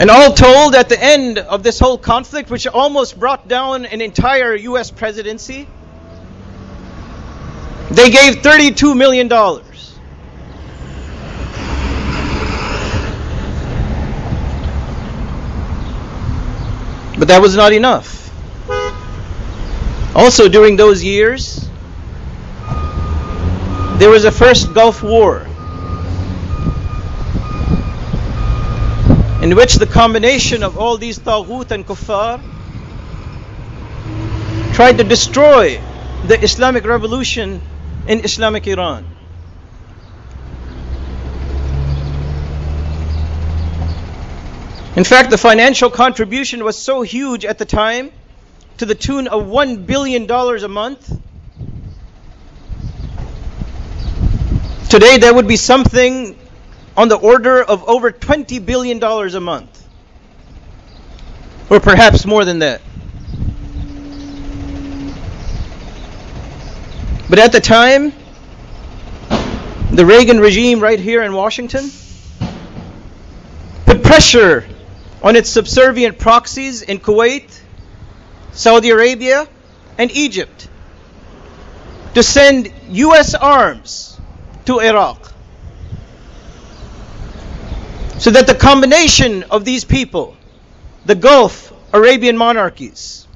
And 0.00 0.10
all 0.10 0.32
told, 0.32 0.74
at 0.74 0.88
the 0.88 0.98
end 0.98 1.36
of 1.36 1.62
this 1.62 1.78
whole 1.78 1.98
conflict, 1.98 2.48
which 2.48 2.66
almost 2.66 3.20
brought 3.20 3.46
down 3.48 3.84
an 3.84 4.00
entire 4.00 4.54
U.S. 4.54 4.90
presidency, 4.90 5.68
they 7.90 8.10
gave 8.10 8.36
$32 8.36 8.96
million. 8.96 9.28
But 9.28 9.62
that 17.28 17.42
was 17.42 17.54
not 17.54 17.74
enough. 17.74 18.16
Also, 20.16 20.48
during 20.48 20.76
those 20.76 21.04
years, 21.04 21.68
there 23.98 24.08
was 24.08 24.24
a 24.24 24.32
first 24.32 24.72
Gulf 24.72 25.02
War 25.02 25.46
in 29.42 29.56
which 29.56 29.76
the 29.76 29.86
combination 29.86 30.62
of 30.62 30.76
all 30.76 30.98
these 30.98 31.18
Taghut 31.18 31.70
and 31.70 31.86
Kuffar 31.86 32.40
tried 34.74 34.98
to 34.98 35.04
destroy 35.04 35.80
the 36.26 36.42
Islamic 36.42 36.84
revolution 36.84 37.60
in 38.06 38.24
Islamic 38.24 38.66
Iran. 38.66 39.04
In 44.96 45.04
fact, 45.04 45.30
the 45.30 45.38
financial 45.38 45.88
contribution 45.88 46.64
was 46.64 46.76
so 46.76 47.02
huge 47.02 47.44
at 47.44 47.58
the 47.58 47.64
time, 47.64 48.10
to 48.78 48.86
the 48.86 48.94
tune 48.94 49.28
of 49.28 49.46
$1 49.46 49.86
billion 49.86 50.30
a 50.30 50.68
month, 50.68 51.10
Today, 54.90 55.18
there 55.18 55.32
would 55.32 55.46
be 55.46 55.54
something 55.54 56.36
on 57.00 57.08
the 57.08 57.16
order 57.16 57.62
of 57.62 57.82
over 57.88 58.12
$20 58.12 58.66
billion 58.66 59.02
a 59.02 59.40
month. 59.40 59.88
Or 61.70 61.80
perhaps 61.80 62.26
more 62.26 62.44
than 62.44 62.58
that. 62.58 62.82
But 67.30 67.38
at 67.38 67.52
the 67.52 67.60
time, 67.60 68.12
the 69.90 70.04
Reagan 70.04 70.40
regime 70.40 70.80
right 70.80 71.00
here 71.00 71.22
in 71.22 71.32
Washington 71.32 71.90
put 73.86 74.02
pressure 74.02 74.66
on 75.22 75.36
its 75.36 75.48
subservient 75.48 76.18
proxies 76.18 76.82
in 76.82 76.98
Kuwait, 76.98 77.48
Saudi 78.52 78.90
Arabia, 78.90 79.48
and 79.96 80.10
Egypt 80.10 80.68
to 82.12 82.22
send 82.22 82.70
U.S. 82.90 83.34
arms 83.34 84.20
to 84.66 84.80
Iraq. 84.80 85.29
So 88.20 88.30
that 88.32 88.46
the 88.46 88.54
combination 88.54 89.44
of 89.44 89.64
these 89.64 89.84
people, 89.84 90.36
the 91.06 91.14
Gulf 91.14 91.72
Arabian 91.90 92.36
monarchies, 92.36 93.26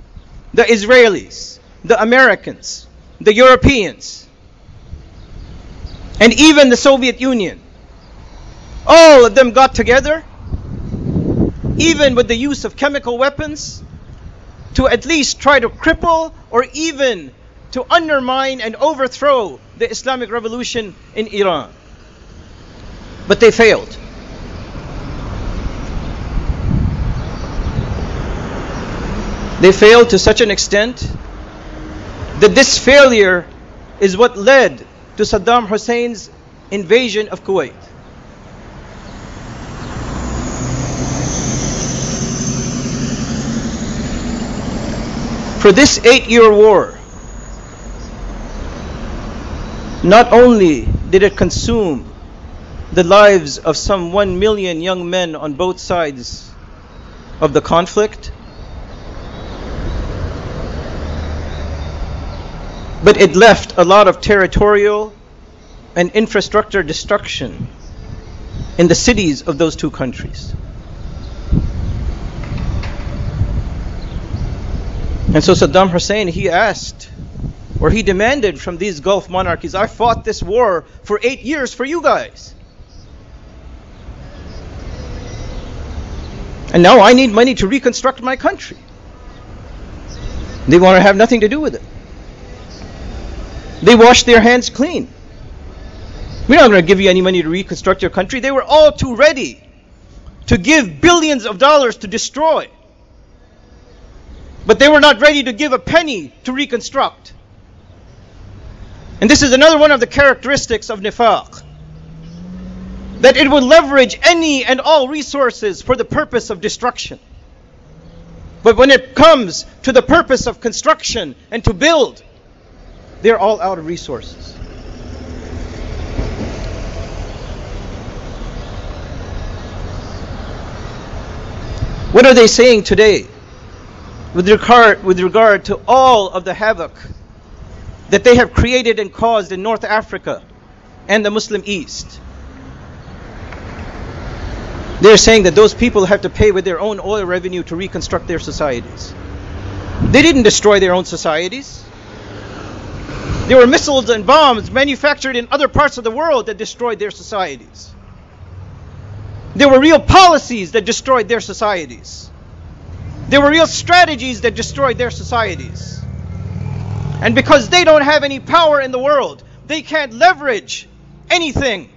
the 0.52 0.62
Israelis, 0.62 1.58
the 1.84 1.98
Americans, 2.00 2.86
the 3.18 3.32
Europeans, 3.32 4.28
and 6.20 6.38
even 6.38 6.68
the 6.68 6.76
Soviet 6.76 7.18
Union, 7.18 7.62
all 8.86 9.24
of 9.24 9.34
them 9.34 9.52
got 9.52 9.74
together, 9.74 10.22
even 11.78 12.14
with 12.14 12.28
the 12.28 12.36
use 12.36 12.66
of 12.66 12.76
chemical 12.76 13.16
weapons, 13.16 13.82
to 14.74 14.86
at 14.86 15.06
least 15.06 15.40
try 15.40 15.58
to 15.58 15.70
cripple 15.70 16.34
or 16.50 16.66
even 16.74 17.32
to 17.72 17.86
undermine 17.90 18.60
and 18.60 18.76
overthrow 18.76 19.58
the 19.78 19.90
Islamic 19.90 20.30
revolution 20.30 20.94
in 21.14 21.26
Iran. 21.28 21.72
But 23.26 23.40
they 23.40 23.50
failed. 23.50 23.96
They 29.60 29.72
failed 29.72 30.10
to 30.10 30.18
such 30.18 30.40
an 30.40 30.50
extent 30.50 31.00
that 32.40 32.54
this 32.54 32.78
failure 32.78 33.46
is 34.00 34.16
what 34.16 34.36
led 34.36 34.78
to 35.16 35.22
Saddam 35.22 35.66
Hussein's 35.66 36.28
invasion 36.70 37.28
of 37.28 37.44
Kuwait. 37.44 37.72
For 45.62 45.72
this 45.72 46.04
eight 46.04 46.26
year 46.26 46.52
war, 46.52 46.98
not 50.02 50.32
only 50.32 50.86
did 51.08 51.22
it 51.22 51.36
consume 51.38 52.04
the 52.92 53.02
lives 53.02 53.56
of 53.56 53.76
some 53.78 54.12
one 54.12 54.38
million 54.38 54.82
young 54.82 55.08
men 55.08 55.34
on 55.34 55.54
both 55.54 55.80
sides 55.80 56.52
of 57.40 57.54
the 57.54 57.62
conflict, 57.62 58.30
but 63.04 63.18
it 63.18 63.36
left 63.36 63.76
a 63.76 63.84
lot 63.84 64.08
of 64.08 64.22
territorial 64.22 65.12
and 65.94 66.10
infrastructure 66.12 66.82
destruction 66.82 67.68
in 68.78 68.88
the 68.88 68.94
cities 68.94 69.42
of 69.42 69.58
those 69.58 69.76
two 69.76 69.90
countries. 69.90 70.54
And 75.34 75.44
so 75.44 75.52
Saddam 75.52 75.90
Hussein, 75.90 76.28
he 76.28 76.48
asked, 76.48 77.10
or 77.78 77.90
he 77.90 78.02
demanded 78.02 78.58
from 78.58 78.78
these 78.78 79.00
Gulf 79.00 79.28
monarchies, 79.28 79.74
I 79.74 79.86
fought 79.86 80.24
this 80.24 80.42
war 80.42 80.86
for 81.02 81.20
eight 81.22 81.42
years 81.42 81.74
for 81.74 81.84
you 81.84 82.00
guys. 82.00 82.54
And 86.72 86.82
now 86.82 87.00
I 87.00 87.12
need 87.12 87.32
money 87.32 87.54
to 87.56 87.68
reconstruct 87.68 88.22
my 88.22 88.36
country. 88.36 88.78
They 90.66 90.78
want 90.78 90.96
to 90.96 91.02
have 91.02 91.16
nothing 91.16 91.42
to 91.42 91.48
do 91.48 91.60
with 91.60 91.74
it. 91.74 91.82
They 93.84 93.94
washed 93.94 94.24
their 94.24 94.40
hands 94.40 94.70
clean. 94.70 95.12
We're 96.48 96.56
not 96.56 96.70
going 96.70 96.82
to 96.82 96.86
give 96.86 97.00
you 97.00 97.10
any 97.10 97.20
money 97.20 97.42
to 97.42 97.48
reconstruct 97.48 98.00
your 98.00 98.10
country. 98.10 98.40
They 98.40 98.50
were 98.50 98.62
all 98.62 98.92
too 98.92 99.14
ready 99.14 99.62
to 100.46 100.56
give 100.56 101.02
billions 101.02 101.44
of 101.44 101.58
dollars 101.58 101.98
to 101.98 102.06
destroy. 102.06 102.68
But 104.66 104.78
they 104.78 104.88
were 104.88 105.00
not 105.00 105.20
ready 105.20 105.42
to 105.42 105.52
give 105.52 105.74
a 105.74 105.78
penny 105.78 106.32
to 106.44 106.52
reconstruct. 106.52 107.34
And 109.20 109.28
this 109.28 109.42
is 109.42 109.52
another 109.52 109.76
one 109.76 109.90
of 109.90 110.00
the 110.00 110.06
characteristics 110.06 110.88
of 110.88 111.00
nifaq. 111.00 111.62
That 113.20 113.36
it 113.36 113.50
will 113.50 113.62
leverage 113.62 114.18
any 114.22 114.64
and 114.64 114.80
all 114.80 115.08
resources 115.08 115.82
for 115.82 115.94
the 115.94 116.06
purpose 116.06 116.48
of 116.48 116.62
destruction. 116.62 117.18
But 118.62 118.76
when 118.76 118.90
it 118.90 119.14
comes 119.14 119.66
to 119.82 119.92
the 119.92 120.02
purpose 120.02 120.46
of 120.46 120.60
construction 120.60 121.34
and 121.50 121.62
to 121.64 121.74
build, 121.74 122.22
they're 123.24 123.38
all 123.38 123.58
out 123.58 123.78
of 123.78 123.87
resources. 123.87 124.52
What 132.12 132.26
are 132.26 132.34
they 132.34 132.46
saying 132.46 132.82
today 132.82 133.26
with 134.34 134.46
regard, 134.46 135.02
with 135.04 135.20
regard 135.20 135.64
to 135.64 135.80
all 135.88 136.28
of 136.28 136.44
the 136.44 136.52
havoc 136.52 136.92
that 138.10 138.24
they 138.24 138.37
have 138.37 138.52
created 138.52 138.98
and 138.98 139.10
caused 139.10 139.52
in 139.52 139.62
North 139.62 139.84
Africa 139.84 140.42
and 141.08 141.24
the 141.24 141.30
Muslim 141.30 141.62
East? 141.64 142.20
They're 145.00 145.16
saying 145.16 145.44
that 145.44 145.54
those 145.54 145.72
people 145.72 146.04
have 146.04 146.20
to 146.20 146.28
pay 146.28 146.52
with 146.52 146.66
their 146.66 146.78
own 146.78 147.00
oil 147.00 147.24
revenue 147.24 147.62
to 147.64 147.74
reconstruct 147.74 148.26
their 148.26 148.38
societies. 148.38 149.14
They 150.02 150.20
didn't 150.20 150.42
destroy 150.42 150.78
their 150.78 150.92
own 150.92 151.06
societies. 151.06 151.82
There 153.46 153.58
were 153.58 153.66
missiles 153.66 154.08
and 154.08 154.26
bombs 154.26 154.70
manufactured 154.70 155.36
in 155.36 155.48
other 155.50 155.68
parts 155.68 155.98
of 155.98 156.04
the 156.04 156.10
world 156.10 156.46
that 156.46 156.56
destroyed 156.56 156.98
their 156.98 157.10
societies. 157.10 157.92
There 159.54 159.68
were 159.68 159.78
real 159.78 160.00
policies 160.00 160.72
that 160.72 160.84
destroyed 160.84 161.28
their 161.28 161.40
societies. 161.40 162.30
There 163.28 163.40
were 163.40 163.50
real 163.50 163.66
strategies 163.66 164.40
that 164.40 164.54
destroyed 164.54 164.98
their 164.98 165.10
societies. 165.10 166.00
And 167.20 167.34
because 167.34 167.68
they 167.68 167.84
don't 167.84 168.02
have 168.02 168.24
any 168.24 168.40
power 168.40 168.80
in 168.80 168.92
the 168.92 168.98
world, 168.98 169.44
they 169.66 169.82
can't 169.82 170.12
leverage 170.12 170.88
anything 171.30 171.90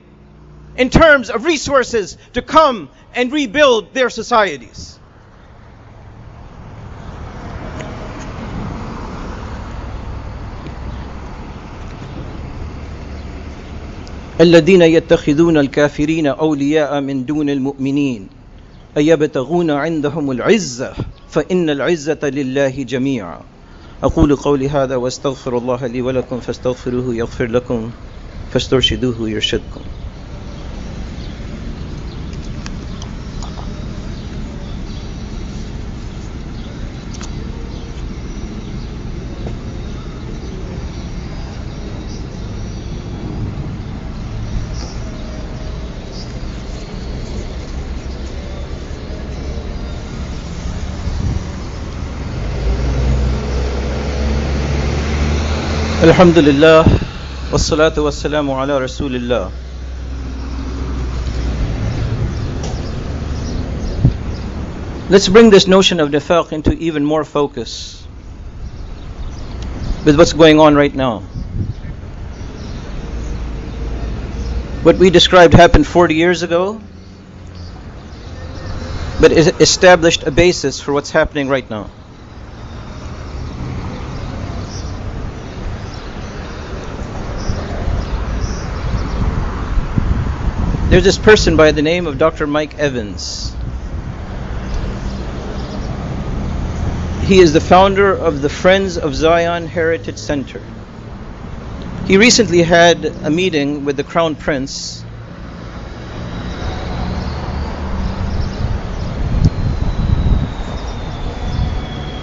in 0.77 0.89
terms 0.89 1.29
of 1.29 1.45
resources 1.45 2.17
to 2.33 2.41
come 2.41 2.89
and 3.13 3.31
rebuild 3.31 3.93
their 3.93 4.09
societies. 4.09 4.96
الذين 14.41 14.81
يتخذون 14.81 15.57
الكافرين 15.57 16.27
أولياء 16.27 17.01
من 17.01 17.25
دون 17.25 17.49
المؤمنين 17.49 18.27
أيبتغون 18.97 19.71
عندهم 19.71 20.31
العزة؟ 20.31 20.93
فإن 21.29 21.69
العزة 21.69 22.19
لله 22.23 22.83
جميعا. 22.83 23.39
أقول 24.03 24.35
قولي 24.35 24.69
هذا 24.69 24.95
واستغفر 24.95 25.57
الله 25.57 25.87
لي 25.87 26.01
ولكم 26.01 26.39
فاستغفروه 26.39 27.15
يغفر 27.15 27.45
لكم 27.45 27.91
فاسترشدوه 28.53 29.29
يرشدكم. 29.29 29.81
الحمد 56.16 56.38
لله 56.38 56.86
والصلاة 57.52 57.92
والسلام 57.98 58.50
على 58.50 58.78
رسول 58.78 59.16
الله 59.16 59.50
Let's 65.10 65.28
bring 65.28 65.50
this 65.50 65.68
notion 65.68 66.00
of 66.00 66.08
nifaq 66.08 66.52
into 66.52 66.72
even 66.72 67.04
more 67.04 67.24
focus 67.24 68.06
with 70.04 70.16
what's 70.16 70.32
going 70.32 70.58
on 70.58 70.74
right 70.74 70.94
now. 70.94 71.18
What 74.82 74.96
we 74.96 75.10
described 75.10 75.52
happened 75.54 75.86
40 75.86 76.14
years 76.14 76.42
ago, 76.42 76.80
but 79.20 79.30
it 79.30 79.60
established 79.60 80.22
a 80.24 80.30
basis 80.30 80.80
for 80.80 80.92
what's 80.92 81.10
happening 81.10 81.48
right 81.48 81.68
now. 81.68 81.90
There's 90.97 91.15
this 91.15 91.19
person 91.19 91.55
by 91.55 91.73
the 91.73 91.83
name 91.83 92.07
of 92.07 92.17
Dr. 92.17 92.47
Mike 92.47 92.79
Evans. 92.79 93.53
He 97.21 97.37
is 97.37 97.53
the 97.53 97.61
founder 97.61 98.11
of 98.11 98.41
the 98.41 98.49
Friends 98.49 98.97
of 98.97 99.13
Zion 99.13 99.67
Heritage 99.67 100.17
Center. 100.17 100.59
He 102.07 102.17
recently 102.17 102.63
had 102.63 103.05
a 103.05 103.29
meeting 103.29 103.85
with 103.85 103.95
the 103.95 104.03
Crown 104.03 104.33
Prince 104.33 105.03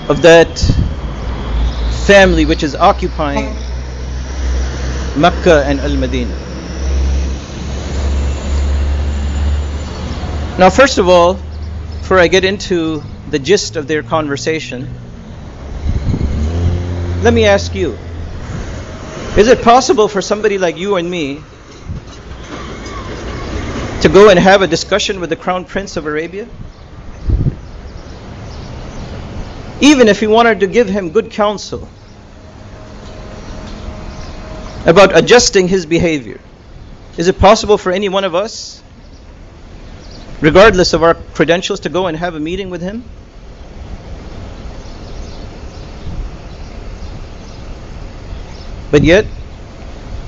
of 0.08 0.22
that 0.22 0.58
family 2.08 2.44
which 2.44 2.64
is 2.64 2.74
occupying 2.74 3.54
Mecca 5.16 5.62
and 5.64 5.78
Al 5.78 5.94
Medina. 5.94 6.43
Now, 10.56 10.70
first 10.70 10.98
of 10.98 11.08
all, 11.08 11.34
before 11.34 12.20
I 12.20 12.28
get 12.28 12.44
into 12.44 13.02
the 13.28 13.40
gist 13.40 13.74
of 13.74 13.88
their 13.88 14.04
conversation, 14.04 14.88
let 17.22 17.34
me 17.34 17.44
ask 17.44 17.74
you 17.74 17.98
Is 19.36 19.48
it 19.48 19.62
possible 19.62 20.06
for 20.06 20.22
somebody 20.22 20.58
like 20.58 20.76
you 20.76 20.94
and 20.94 21.10
me 21.10 21.42
to 24.02 24.08
go 24.08 24.28
and 24.28 24.38
have 24.38 24.62
a 24.62 24.68
discussion 24.68 25.18
with 25.18 25.30
the 25.30 25.36
Crown 25.36 25.64
Prince 25.64 25.96
of 25.96 26.06
Arabia? 26.06 26.46
Even 29.80 30.06
if 30.06 30.20
we 30.20 30.28
wanted 30.28 30.60
to 30.60 30.68
give 30.68 30.88
him 30.88 31.10
good 31.10 31.32
counsel 31.32 31.88
about 34.86 35.18
adjusting 35.18 35.66
his 35.66 35.84
behavior, 35.84 36.40
is 37.18 37.26
it 37.26 37.40
possible 37.40 37.76
for 37.76 37.90
any 37.90 38.08
one 38.08 38.22
of 38.22 38.36
us 38.36 38.83
regardless 40.44 40.92
of 40.92 41.02
our 41.02 41.14
credentials, 41.14 41.80
to 41.80 41.88
go 41.88 42.06
and 42.06 42.18
have 42.18 42.34
a 42.34 42.40
meeting 42.40 42.68
with 42.68 42.82
him? 42.82 43.02
But 48.90 49.02
yet, 49.02 49.24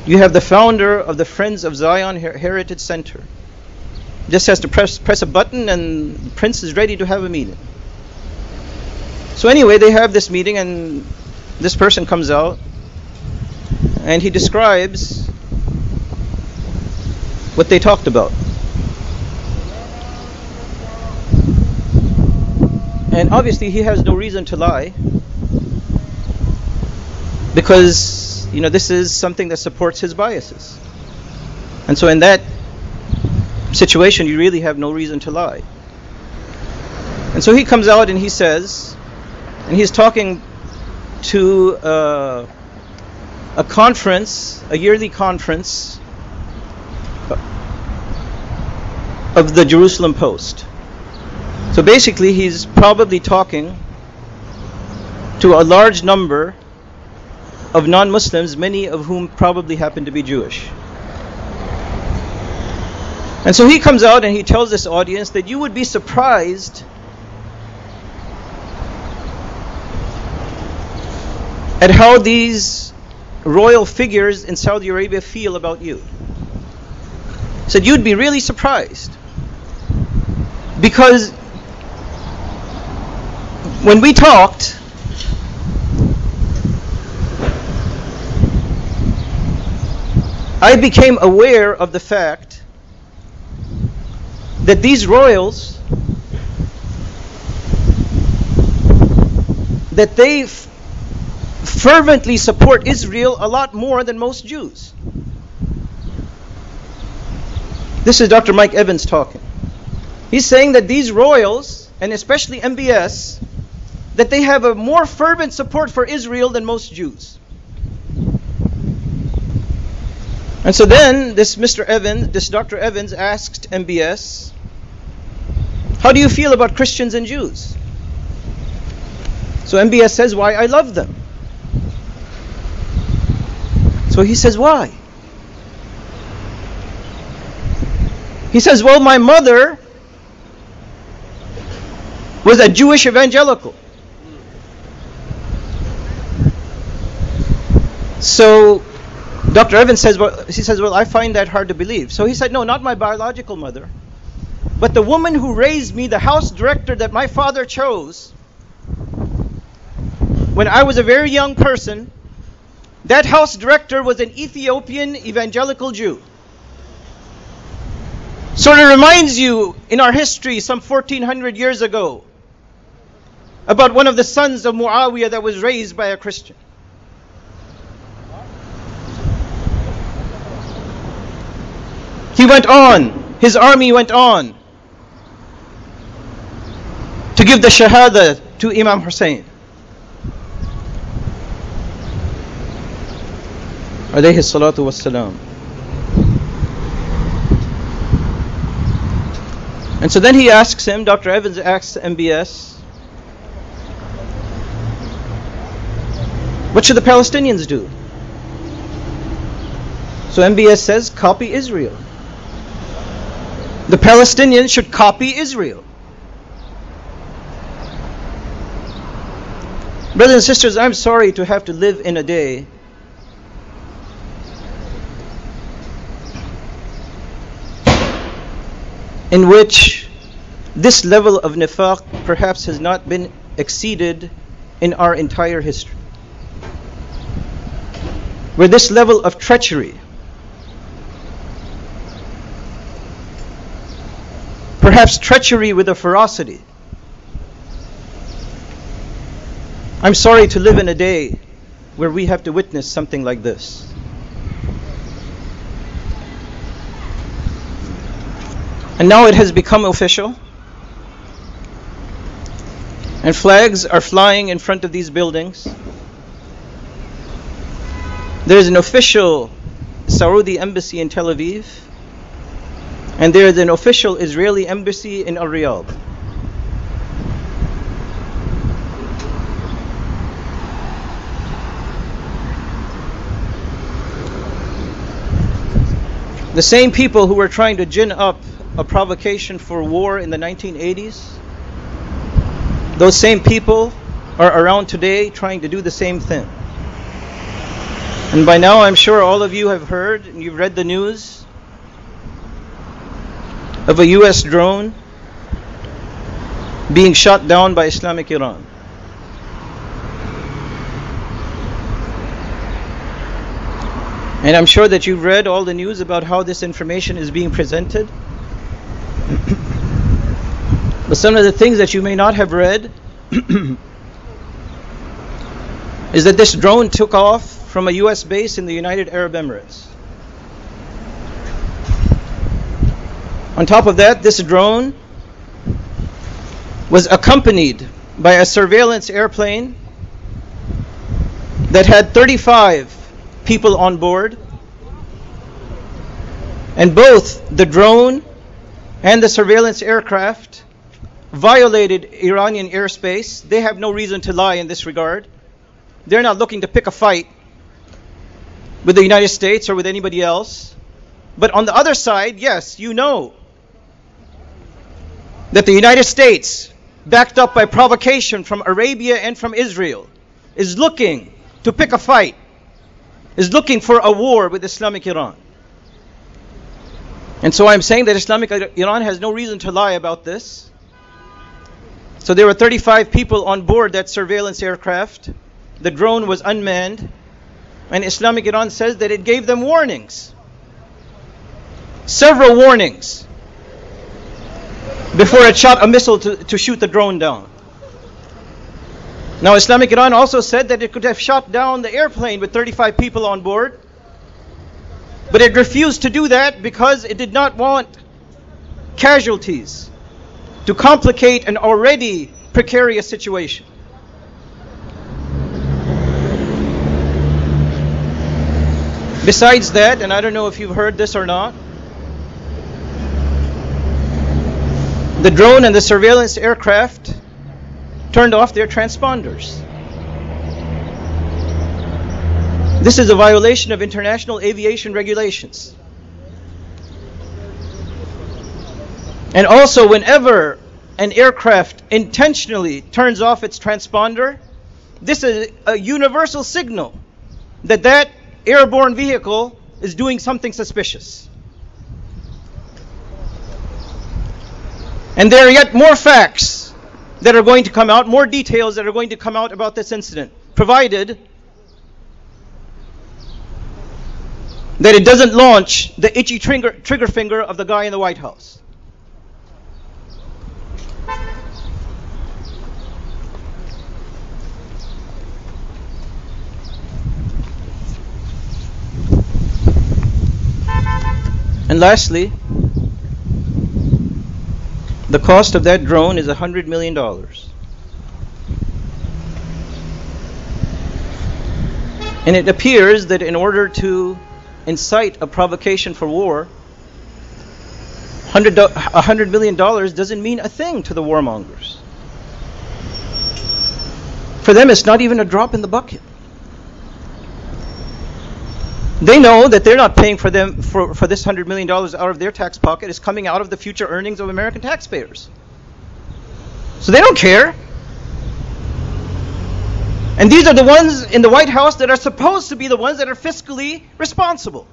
you 0.06 0.16
have 0.18 0.32
the 0.32 0.40
founder 0.40 0.98
of 0.98 1.18
the 1.18 1.26
Friends 1.26 1.64
of 1.64 1.76
Zion 1.76 2.16
Heritage 2.16 2.80
Center. 2.80 3.22
Just 4.30 4.46
has 4.46 4.60
to 4.60 4.68
press 4.68 4.98
press 4.98 5.20
a 5.22 5.26
button 5.26 5.68
and 5.68 6.16
the 6.16 6.30
prince 6.30 6.62
is 6.62 6.74
ready 6.74 6.96
to 6.96 7.06
have 7.06 7.22
a 7.22 7.28
meeting. 7.28 7.56
So 9.34 9.48
anyway, 9.50 9.76
they 9.78 9.90
have 9.90 10.12
this 10.14 10.30
meeting 10.30 10.56
and 10.56 11.04
this 11.60 11.76
person 11.76 12.06
comes 12.06 12.30
out 12.30 12.58
and 14.00 14.22
he 14.22 14.30
describes 14.30 15.26
what 17.54 17.68
they 17.68 17.78
talked 17.78 18.06
about. 18.06 18.32
And 23.16 23.30
obviously, 23.30 23.70
he 23.70 23.78
has 23.78 24.04
no 24.04 24.12
reason 24.12 24.44
to 24.44 24.56
lie 24.56 24.92
because, 27.54 28.46
you 28.52 28.60
know, 28.60 28.68
this 28.68 28.90
is 28.90 29.10
something 29.10 29.48
that 29.48 29.56
supports 29.56 30.00
his 30.00 30.12
biases. 30.12 30.78
And 31.88 31.96
so, 31.96 32.08
in 32.08 32.18
that 32.18 32.42
situation, 33.72 34.26
you 34.26 34.36
really 34.36 34.60
have 34.60 34.76
no 34.76 34.92
reason 34.92 35.20
to 35.20 35.30
lie. 35.30 35.62
And 37.32 37.42
so 37.42 37.54
he 37.54 37.64
comes 37.64 37.88
out 37.88 38.10
and 38.10 38.18
he 38.18 38.28
says, 38.28 38.94
and 39.66 39.74
he's 39.74 39.90
talking 39.90 40.42
to 41.22 41.76
uh, 41.78 42.46
a 43.56 43.64
conference, 43.64 44.62
a 44.68 44.76
yearly 44.76 45.08
conference 45.08 45.98
of 49.34 49.54
the 49.54 49.64
Jerusalem 49.64 50.12
Post. 50.12 50.66
So 51.76 51.82
basically, 51.82 52.32
he's 52.32 52.64
probably 52.64 53.20
talking 53.20 53.78
to 55.40 55.60
a 55.60 55.62
large 55.62 56.02
number 56.02 56.54
of 57.74 57.86
non 57.86 58.10
Muslims, 58.10 58.56
many 58.56 58.88
of 58.88 59.04
whom 59.04 59.28
probably 59.28 59.76
happen 59.76 60.06
to 60.06 60.10
be 60.10 60.22
Jewish. 60.22 60.66
And 63.44 63.54
so 63.54 63.68
he 63.68 63.78
comes 63.78 64.02
out 64.02 64.24
and 64.24 64.34
he 64.34 64.42
tells 64.42 64.70
this 64.70 64.86
audience 64.86 65.28
that 65.36 65.48
you 65.48 65.58
would 65.58 65.74
be 65.74 65.84
surprised 65.84 66.82
at 71.82 71.90
how 71.90 72.16
these 72.16 72.94
royal 73.44 73.84
figures 73.84 74.44
in 74.44 74.56
Saudi 74.56 74.88
Arabia 74.88 75.20
feel 75.20 75.56
about 75.56 75.82
you. 75.82 76.02
Said 77.68 77.84
you'd 77.84 78.02
be 78.02 78.14
really 78.14 78.40
surprised. 78.40 79.12
Because 80.80 81.34
when 83.82 84.00
we 84.00 84.12
talked, 84.12 84.78
I 90.60 90.76
became 90.76 91.18
aware 91.20 91.74
of 91.74 91.92
the 91.92 92.00
fact 92.00 92.62
that 94.64 94.82
these 94.82 95.06
royals 95.06 95.78
that 99.92 100.16
they 100.16 100.46
fervently 100.46 102.36
support 102.36 102.86
Israel 102.86 103.36
a 103.38 103.48
lot 103.48 103.74
more 103.74 104.02
than 104.04 104.18
most 104.18 104.44
Jews. 104.46 104.92
This 108.04 108.20
is 108.20 108.28
Dr. 108.28 108.52
Mike 108.52 108.74
Evans 108.74 109.06
talking. 109.06 109.40
He's 110.30 110.46
saying 110.46 110.72
that 110.72 110.86
these 110.86 111.10
royals, 111.12 111.90
and 112.00 112.12
especially 112.12 112.60
MBS, 112.60 113.42
that 114.16 114.30
they 114.30 114.42
have 114.42 114.64
a 114.64 114.74
more 114.74 115.06
fervent 115.06 115.52
support 115.52 115.90
for 115.90 116.04
Israel 116.04 116.48
than 116.48 116.64
most 116.64 116.92
Jews. 116.92 117.38
And 120.64 120.74
so 120.74 120.84
then 120.84 121.36
this 121.36 121.56
Mr. 121.56 121.84
Evans, 121.84 122.30
this 122.30 122.48
Dr. 122.48 122.76
Evans 122.76 123.12
asked 123.12 123.70
MBS, 123.70 124.50
How 126.00 126.12
do 126.12 126.18
you 126.18 126.28
feel 126.28 126.52
about 126.52 126.74
Christians 126.74 127.14
and 127.14 127.26
Jews? 127.26 127.76
So 129.66 129.78
MBS 129.78 130.10
says, 130.10 130.34
Why, 130.34 130.54
I 130.54 130.66
love 130.66 130.94
them. 130.94 131.14
So 134.10 134.22
he 134.22 134.34
says, 134.34 134.56
Why? 134.56 134.90
He 138.50 138.60
says, 138.60 138.82
Well, 138.82 138.98
my 138.98 139.18
mother 139.18 139.78
was 142.44 142.58
a 142.60 142.68
Jewish 142.68 143.06
evangelical. 143.06 143.74
So 148.20 148.82
Dr. 149.52 149.76
Evans 149.76 150.00
says, 150.00 150.18
well, 150.18 150.44
he 150.44 150.62
says, 150.62 150.80
well, 150.80 150.94
I 150.94 151.04
find 151.04 151.36
that 151.36 151.48
hard 151.48 151.68
to 151.68 151.74
believe. 151.74 152.12
So 152.12 152.24
he 152.24 152.34
said, 152.34 152.52
no, 152.52 152.64
not 152.64 152.82
my 152.82 152.94
biological 152.94 153.56
mother, 153.56 153.88
but 154.80 154.94
the 154.94 155.02
woman 155.02 155.34
who 155.34 155.54
raised 155.54 155.94
me, 155.94 156.06
the 156.06 156.18
house 156.18 156.50
director 156.50 156.94
that 156.94 157.12
my 157.12 157.26
father 157.26 157.64
chose 157.64 158.32
when 160.56 160.68
I 160.68 160.84
was 160.84 160.96
a 160.96 161.02
very 161.02 161.30
young 161.30 161.54
person, 161.54 162.10
that 163.04 163.26
house 163.26 163.56
director 163.56 164.02
was 164.02 164.20
an 164.20 164.30
Ethiopian 164.38 165.14
evangelical 165.14 165.92
Jew. 165.92 166.22
Sort 168.54 168.78
of 168.78 168.88
reminds 168.88 169.38
you 169.38 169.76
in 169.90 170.00
our 170.00 170.12
history 170.12 170.60
some 170.60 170.80
1400 170.80 171.58
years 171.58 171.82
ago 171.82 172.24
about 173.68 173.92
one 173.92 174.06
of 174.06 174.16
the 174.16 174.24
sons 174.24 174.64
of 174.64 174.74
Muawiyah 174.74 175.30
that 175.30 175.42
was 175.42 175.62
raised 175.62 175.94
by 175.94 176.06
a 176.06 176.16
Christian. 176.16 176.56
He 182.36 182.46
went 182.46 182.66
on, 182.66 183.36
his 183.40 183.56
army 183.56 183.92
went 183.92 184.10
on 184.10 184.54
to 187.36 187.44
give 187.44 187.62
the 187.62 187.68
Shahada 187.68 188.40
to 188.58 188.70
Imam 188.70 189.00
Hussein. 189.00 189.44
alayhi 194.16 194.40
salatu 194.40 194.82
wassalam. 194.82 195.34
And 200.00 200.10
so 200.10 200.20
then 200.20 200.34
he 200.34 200.50
asks 200.50 200.86
him, 200.86 201.04
Dr. 201.04 201.28
Evans 201.30 201.58
asks 201.58 201.98
MBS, 202.02 202.76
what 206.72 206.84
should 206.84 206.96
the 206.96 207.02
Palestinians 207.02 207.66
do? 207.66 207.90
So 210.30 210.42
MBS 210.42 210.78
says, 210.78 211.10
copy 211.10 211.52
Israel. 211.52 211.96
The 213.88 213.96
Palestinians 213.96 214.72
should 214.72 214.90
copy 214.90 215.36
Israel. 215.36 215.84
Brothers 220.16 220.34
and 220.34 220.42
sisters, 220.42 220.76
I'm 220.76 220.94
sorry 220.94 221.32
to 221.32 221.44
have 221.44 221.66
to 221.66 221.72
live 221.72 222.00
in 222.00 222.16
a 222.16 222.22
day 222.22 222.66
in 229.30 229.48
which 229.48 230.08
this 230.74 231.04
level 231.04 231.38
of 231.38 231.54
nifaq 231.54 232.02
perhaps 232.24 232.64
has 232.64 232.80
not 232.80 233.08
been 233.08 233.30
exceeded 233.56 234.30
in 234.80 234.94
our 234.94 235.14
entire 235.14 235.60
history. 235.60 235.94
Where 238.56 238.68
this 238.68 238.90
level 238.90 239.22
of 239.22 239.38
treachery, 239.38 239.94
perhaps 244.86 245.18
treachery 245.18 245.72
with 245.72 245.88
a 245.88 245.96
ferocity, 245.96 246.60
I'm 250.00 250.14
sorry 250.14 250.46
to 250.46 250.60
live 250.60 250.78
in 250.78 250.88
a 250.88 250.94
day 250.94 251.40
where 251.96 252.08
we 252.08 252.26
have 252.26 252.44
to 252.44 252.52
witness 252.52 252.88
something 252.88 253.24
like 253.24 253.42
this. 253.42 253.92
And 259.00 259.08
now 259.08 259.26
it 259.26 259.34
has 259.34 259.50
become 259.50 259.84
official. 259.84 260.36
And 263.24 263.34
flags 263.34 263.86
are 263.86 264.00
flying 264.00 264.50
in 264.50 264.60
front 264.60 264.84
of 264.84 264.92
these 264.92 265.10
buildings. 265.10 265.66
There 268.46 268.58
is 268.58 268.68
an 268.68 268.76
official 268.76 269.50
Saudi 270.06 270.60
embassy 270.60 271.00
in 271.00 271.08
Tel 271.08 271.26
Aviv. 271.26 271.85
And 273.18 273.34
there 273.34 273.46
is 273.46 273.56
an 273.56 273.70
official 273.70 274.16
Israeli 274.16 274.68
embassy 274.68 275.24
in 275.24 275.38
Al 275.38 275.46
Riyadh. 275.46 275.86
The 286.54 286.62
same 286.62 286.92
people 286.92 287.26
who 287.26 287.34
were 287.34 287.48
trying 287.48 287.78
to 287.78 287.86
gin 287.86 288.12
up 288.12 288.38
a 288.76 288.84
provocation 288.84 289.58
for 289.58 289.82
war 289.82 290.18
in 290.18 290.28
the 290.28 290.36
1980s, 290.36 291.38
those 292.98 293.16
same 293.16 293.40
people 293.40 293.92
are 294.38 294.62
around 294.62 294.86
today 294.86 295.30
trying 295.30 295.62
to 295.62 295.68
do 295.68 295.80
the 295.80 295.90
same 295.90 296.20
thing. 296.20 296.46
And 298.32 298.44
by 298.44 298.58
now, 298.58 298.82
I'm 298.82 298.94
sure 298.94 299.22
all 299.22 299.42
of 299.42 299.54
you 299.54 299.68
have 299.68 299.88
heard 299.88 300.26
and 300.26 300.42
you've 300.42 300.58
read 300.58 300.76
the 300.76 300.84
news 300.84 301.45
of 303.86 304.00
a 304.00 304.06
US 304.06 304.42
drone 304.42 304.92
being 306.92 307.12
shot 307.12 307.46
down 307.46 307.74
by 307.74 307.86
Islamic 307.86 308.30
Iran. 308.30 308.64
And 314.42 314.56
I'm 314.56 314.66
sure 314.66 314.86
that 314.86 315.06
you've 315.06 315.24
read 315.24 315.46
all 315.46 315.64
the 315.64 315.74
news 315.74 316.00
about 316.00 316.22
how 316.22 316.42
this 316.42 316.62
information 316.62 317.16
is 317.16 317.30
being 317.30 317.50
presented. 317.50 318.06
but 321.08 321.16
some 321.16 321.36
of 321.36 321.44
the 321.44 321.52
things 321.52 321.78
that 321.78 321.94
you 321.94 322.02
may 322.02 322.14
not 322.14 322.34
have 322.34 322.52
read 322.52 322.90
is 326.12 326.24
that 326.24 326.36
this 326.36 326.52
drone 326.52 326.90
took 326.90 327.14
off 327.14 327.70
from 327.70 327.88
a 327.88 327.92
US 327.92 328.24
base 328.24 328.58
in 328.58 328.66
the 328.66 328.74
United 328.74 329.08
Arab 329.08 329.32
Emirates. 329.32 329.86
On 333.56 333.64
top 333.64 333.86
of 333.86 333.96
that, 333.96 334.22
this 334.22 334.38
drone 334.42 334.92
was 336.90 337.06
accompanied 337.06 337.88
by 338.18 338.34
a 338.34 338.44
surveillance 338.44 339.08
airplane 339.08 339.74
that 341.70 341.86
had 341.86 342.12
35 342.12 342.94
people 343.46 343.78
on 343.78 343.96
board. 343.96 344.36
And 346.76 346.94
both 346.94 347.48
the 347.48 347.64
drone 347.64 348.22
and 349.02 349.22
the 349.22 349.28
surveillance 349.30 349.80
aircraft 349.80 350.62
violated 351.32 352.12
Iranian 352.12 352.68
airspace. 352.68 353.42
They 353.42 353.62
have 353.62 353.78
no 353.78 353.90
reason 353.90 354.20
to 354.22 354.34
lie 354.34 354.56
in 354.56 354.68
this 354.68 354.84
regard. 354.84 355.26
They're 356.06 356.22
not 356.22 356.36
looking 356.36 356.60
to 356.60 356.68
pick 356.68 356.88
a 356.88 356.90
fight 356.90 357.26
with 358.84 358.96
the 358.96 359.02
United 359.02 359.28
States 359.28 359.70
or 359.70 359.74
with 359.74 359.86
anybody 359.86 360.20
else. 360.20 360.74
But 361.38 361.52
on 361.52 361.64
the 361.64 361.74
other 361.74 361.94
side, 361.94 362.38
yes, 362.38 362.78
you 362.78 362.92
know 362.92 363.32
that 365.52 365.66
the 365.66 365.72
United 365.72 366.04
States, 366.04 366.72
backed 367.04 367.38
up 367.38 367.54
by 367.54 367.66
provocation 367.66 368.44
from 368.44 368.62
Arabia 368.66 369.16
and 369.16 369.38
from 369.38 369.54
Israel, 369.54 370.08
is 370.54 370.76
looking 370.76 371.32
to 371.64 371.72
pick 371.72 371.92
a 371.92 371.98
fight, 371.98 372.34
is 373.36 373.52
looking 373.52 373.80
for 373.80 373.98
a 373.98 374.10
war 374.10 374.48
with 374.48 374.64
Islamic 374.64 375.06
Iran. 375.06 375.36
And 377.42 377.54
so 377.54 377.66
I'm 377.66 377.82
saying 377.82 378.06
that 378.06 378.16
Islamic 378.16 378.50
Iran 378.50 379.02
has 379.02 379.20
no 379.20 379.30
reason 379.30 379.58
to 379.60 379.72
lie 379.72 379.92
about 379.92 380.24
this. 380.24 380.70
So 382.20 382.34
there 382.34 382.46
were 382.46 382.54
35 382.54 383.10
people 383.10 383.44
on 383.44 383.62
board 383.62 383.92
that 383.92 384.08
surveillance 384.08 384.62
aircraft. 384.62 385.30
The 385.80 385.90
drone 385.90 386.26
was 386.26 386.42
unmanned. 386.44 387.08
And 387.90 388.04
Islamic 388.04 388.46
Iran 388.46 388.70
says 388.70 388.96
that 388.96 389.10
it 389.12 389.22
gave 389.22 389.46
them 389.46 389.60
warnings. 389.60 390.34
Several 392.06 392.56
warnings 392.56 393.26
before 395.16 395.40
it 395.46 395.56
shot 395.56 395.82
a 395.82 395.86
missile 395.86 396.18
to, 396.18 396.36
to 396.36 396.58
shoot 396.58 396.80
the 396.80 396.86
drone 396.86 397.18
down. 397.18 397.48
Now, 399.42 399.54
Islamic 399.54 399.92
Iran 399.92 400.14
also 400.14 400.40
said 400.40 400.68
that 400.68 400.82
it 400.82 400.92
could 400.92 401.04
have 401.04 401.20
shot 401.20 401.52
down 401.52 401.82
the 401.82 401.92
airplane 401.92 402.40
with 402.40 402.52
35 402.52 402.96
people 402.96 403.26
on 403.26 403.42
board, 403.42 403.78
but 405.30 405.42
it 405.42 405.54
refused 405.54 406.02
to 406.02 406.10
do 406.10 406.28
that 406.28 406.62
because 406.62 407.04
it 407.04 407.18
did 407.18 407.32
not 407.32 407.56
want 407.56 407.88
casualties 408.96 409.90
to 410.64 410.74
complicate 410.74 411.46
an 411.46 411.58
already 411.58 412.32
precarious 412.52 413.08
situation. 413.08 413.66
Besides 419.26 419.72
that, 419.72 420.02
and 420.02 420.12
I 420.12 420.20
don't 420.20 420.32
know 420.32 420.46
if 420.46 420.60
you've 420.60 420.74
heard 420.74 420.96
this 420.96 421.16
or 421.16 421.26
not, 421.26 421.52
the 425.26 425.34
drone 425.34 425.64
and 425.64 425.74
the 425.74 425.80
surveillance 425.80 426.38
aircraft 426.38 427.12
turned 428.12 428.32
off 428.32 428.54
their 428.54 428.68
transponders. 428.68 429.60
This 432.80 433.00
is 433.00 433.10
a 433.10 433.16
violation 433.16 433.72
of 433.72 433.82
international 433.82 434.38
aviation 434.38 434.92
regulations. 434.92 435.74
And 439.34 439.48
also, 439.48 439.88
whenever 439.88 440.60
an 440.96 441.10
aircraft 441.10 441.82
intentionally 441.90 442.82
turns 442.82 443.20
off 443.20 443.42
its 443.42 443.58
transponder, 443.58 444.38
this 445.02 445.24
is 445.24 445.50
a 445.66 445.76
universal 445.76 446.44
signal 446.44 446.96
that 447.64 447.82
that 447.82 448.12
airborne 448.46 448.94
vehicle 448.94 449.60
is 449.80 449.96
doing 449.96 450.20
something 450.20 450.52
suspicious. 450.52 451.25
And 455.16 455.32
there 455.32 455.46
are 455.46 455.50
yet 455.50 455.72
more 455.72 455.96
facts 455.96 456.74
that 457.22 457.34
are 457.34 457.42
going 457.42 457.64
to 457.64 457.70
come 457.70 457.88
out, 457.88 458.06
more 458.06 458.26
details 458.26 458.74
that 458.76 458.86
are 458.86 458.92
going 458.92 459.08
to 459.08 459.16
come 459.16 459.34
out 459.34 459.50
about 459.50 459.74
this 459.74 459.90
incident, 459.90 460.30
provided 460.54 461.18
that 464.78 464.94
it 464.94 465.06
doesn't 465.06 465.32
launch 465.32 465.96
the 465.96 466.16
itchy 466.18 466.38
trigger, 466.38 466.72
trigger 466.72 467.06
finger 467.06 467.40
of 467.40 467.56
the 467.56 467.64
guy 467.64 467.84
in 467.84 467.92
the 467.92 467.98
White 467.98 468.18
House. 468.18 468.58
And 481.68 481.80
lastly, 481.80 482.32
the 485.08 485.18
cost 485.18 485.54
of 485.54 485.64
that 485.64 485.84
drone 485.84 486.18
is 486.18 486.26
$100 486.26 486.66
million. 486.66 486.96
And 492.26 492.34
it 492.34 492.48
appears 492.48 493.06
that 493.06 493.22
in 493.22 493.36
order 493.36 493.68
to 493.68 494.18
incite 494.66 495.22
a 495.22 495.28
provocation 495.28 495.94
for 495.94 496.08
war, 496.08 496.48
$100 498.32 499.30
million 499.30 499.54
doesn't 499.54 500.22
mean 500.22 500.40
a 500.40 500.48
thing 500.48 500.82
to 500.82 500.94
the 500.94 501.02
warmongers. 501.02 501.76
For 504.42 504.52
them, 504.52 504.70
it's 504.70 504.84
not 504.86 505.00
even 505.00 505.20
a 505.20 505.24
drop 505.24 505.54
in 505.54 505.62
the 505.62 505.68
bucket. 505.68 506.00
They 509.00 509.20
know 509.20 509.46
that 509.46 509.62
they're 509.62 509.76
not 509.76 509.94
paying 509.94 510.16
for 510.16 510.30
them 510.30 510.62
for, 510.62 510.94
for 510.94 511.06
this 511.06 511.22
hundred 511.22 511.48
million 511.48 511.68
dollars 511.68 511.94
out 511.94 512.08
of 512.08 512.18
their 512.18 512.32
tax 512.32 512.56
pocket. 512.56 512.88
It's 512.88 512.98
coming 512.98 513.26
out 513.26 513.40
of 513.40 513.50
the 513.50 513.56
future 513.56 513.86
earnings 513.86 514.20
of 514.20 514.30
American 514.30 514.62
taxpayers. 514.62 515.28
So 516.80 516.92
they 516.92 517.00
don't 517.00 517.16
care. 517.16 517.54
And 520.18 520.32
these 520.32 520.46
are 520.46 520.54
the 520.54 520.64
ones 520.64 521.02
in 521.02 521.20
the 521.20 521.28
White 521.28 521.50
House 521.50 521.76
that 521.76 521.90
are 521.90 521.96
supposed 521.96 522.48
to 522.48 522.56
be 522.56 522.68
the 522.68 522.76
ones 522.76 522.98
that 522.98 523.08
are 523.08 523.14
fiscally 523.14 523.82
responsible. 523.98 524.66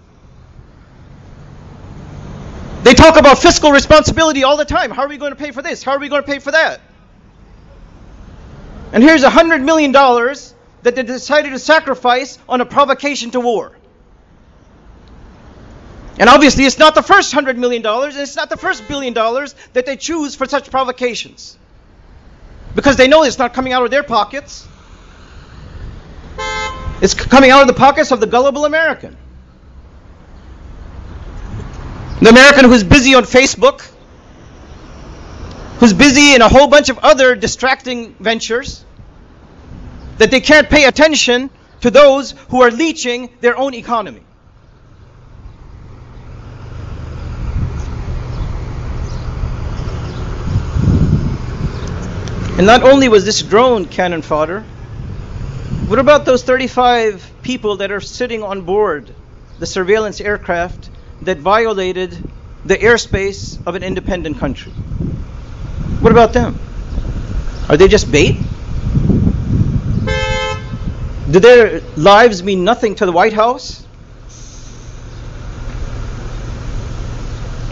They 2.83 2.93
talk 2.93 3.17
about 3.17 3.39
fiscal 3.39 3.71
responsibility 3.71 4.43
all 4.43 4.55
the 4.55 4.65
time. 4.65 4.91
How 4.91 5.03
are 5.03 5.07
we 5.09 5.17
going 5.17 5.31
to 5.31 5.37
pay 5.37 5.51
for 5.51 5.61
this? 5.61 5.83
How 5.83 5.93
are 5.93 5.99
we 5.99 6.07
going 6.07 6.21
to 6.21 6.27
pay 6.27 6.39
for 6.39 6.51
that? 6.51 6.79
And 8.93 9.03
here's 9.03 9.23
a 9.23 9.29
hundred 9.29 9.61
million 9.61 9.91
dollars 9.91 10.53
that 10.83 10.95
they 10.95 11.03
decided 11.03 11.49
to 11.51 11.59
sacrifice 11.59 12.37
on 12.47 12.61
a 12.61 12.65
provocation 12.65 13.31
to 13.31 13.41
war. 13.41 13.73
And 16.19 16.29
obviously, 16.29 16.65
it's 16.65 16.77
not 16.77 16.93
the 16.93 17.01
first 17.01 17.33
$100 17.33 17.57
million, 17.57 17.85
and 17.85 18.15
it's 18.15 18.35
not 18.35 18.49
the 18.49 18.57
first 18.57 18.87
billion 18.87 19.13
dollars 19.13 19.55
that 19.73 19.85
they 19.85 19.97
choose 19.97 20.35
for 20.35 20.45
such 20.45 20.69
provocations. 20.69 21.57
Because 22.75 22.97
they 22.97 23.07
know 23.07 23.23
it's 23.23 23.39
not 23.39 23.53
coming 23.53 23.73
out 23.73 23.83
of 23.83 23.91
their 23.91 24.03
pockets. 24.03 24.67
It's 27.01 27.13
coming 27.13 27.49
out 27.49 27.61
of 27.61 27.67
the 27.67 27.73
pockets 27.73 28.11
of 28.11 28.19
the 28.19 28.27
gullible 28.27 28.65
American. 28.65 29.17
The 32.21 32.29
American 32.29 32.65
who's 32.65 32.83
busy 32.83 33.15
on 33.15 33.23
Facebook, 33.23 33.85
who's 35.79 35.93
busy 35.93 36.35
in 36.35 36.41
a 36.41 36.47
whole 36.47 36.67
bunch 36.67 36.89
of 36.89 36.99
other 36.99 37.35
distracting 37.35 38.13
ventures, 38.19 38.85
that 40.19 40.31
they 40.31 40.39
can't 40.39 40.69
pay 40.69 40.85
attention 40.85 41.49
to 41.81 41.91
those 41.91 42.31
who 42.49 42.61
are 42.61 42.71
leeching 42.71 43.29
their 43.41 43.57
own 43.57 43.73
economy. 43.73 44.21
And 52.55 52.67
not 52.67 52.83
only 52.83 53.09
was 53.09 53.25
this 53.25 53.41
drone 53.41 53.85
cannon 53.85 54.21
fodder, 54.21 54.61
what 55.87 55.97
about 55.97 56.25
those 56.25 56.43
35 56.43 57.31
people 57.41 57.77
that 57.77 57.91
are 57.91 57.99
sitting 57.99 58.43
on 58.43 58.61
board 58.61 59.11
the 59.57 59.65
surveillance 59.65 60.21
aircraft 60.21 60.89
that 61.23 61.39
violated 61.39 62.15
the 62.63 62.75
airspace 62.75 63.57
of 63.65 63.73
an 63.73 63.81
independent 63.81 64.37
country? 64.37 64.71
What 64.71 66.11
about 66.11 66.33
them? 66.33 66.59
Are 67.69 67.75
they 67.75 67.87
just 67.87 68.11
bait? 68.11 68.37
Do 71.31 71.39
their 71.39 71.81
lives 71.97 72.43
mean 72.43 72.63
nothing 72.63 72.93
to 72.95 73.07
the 73.07 73.11
White 73.11 73.33
House? 73.33 73.83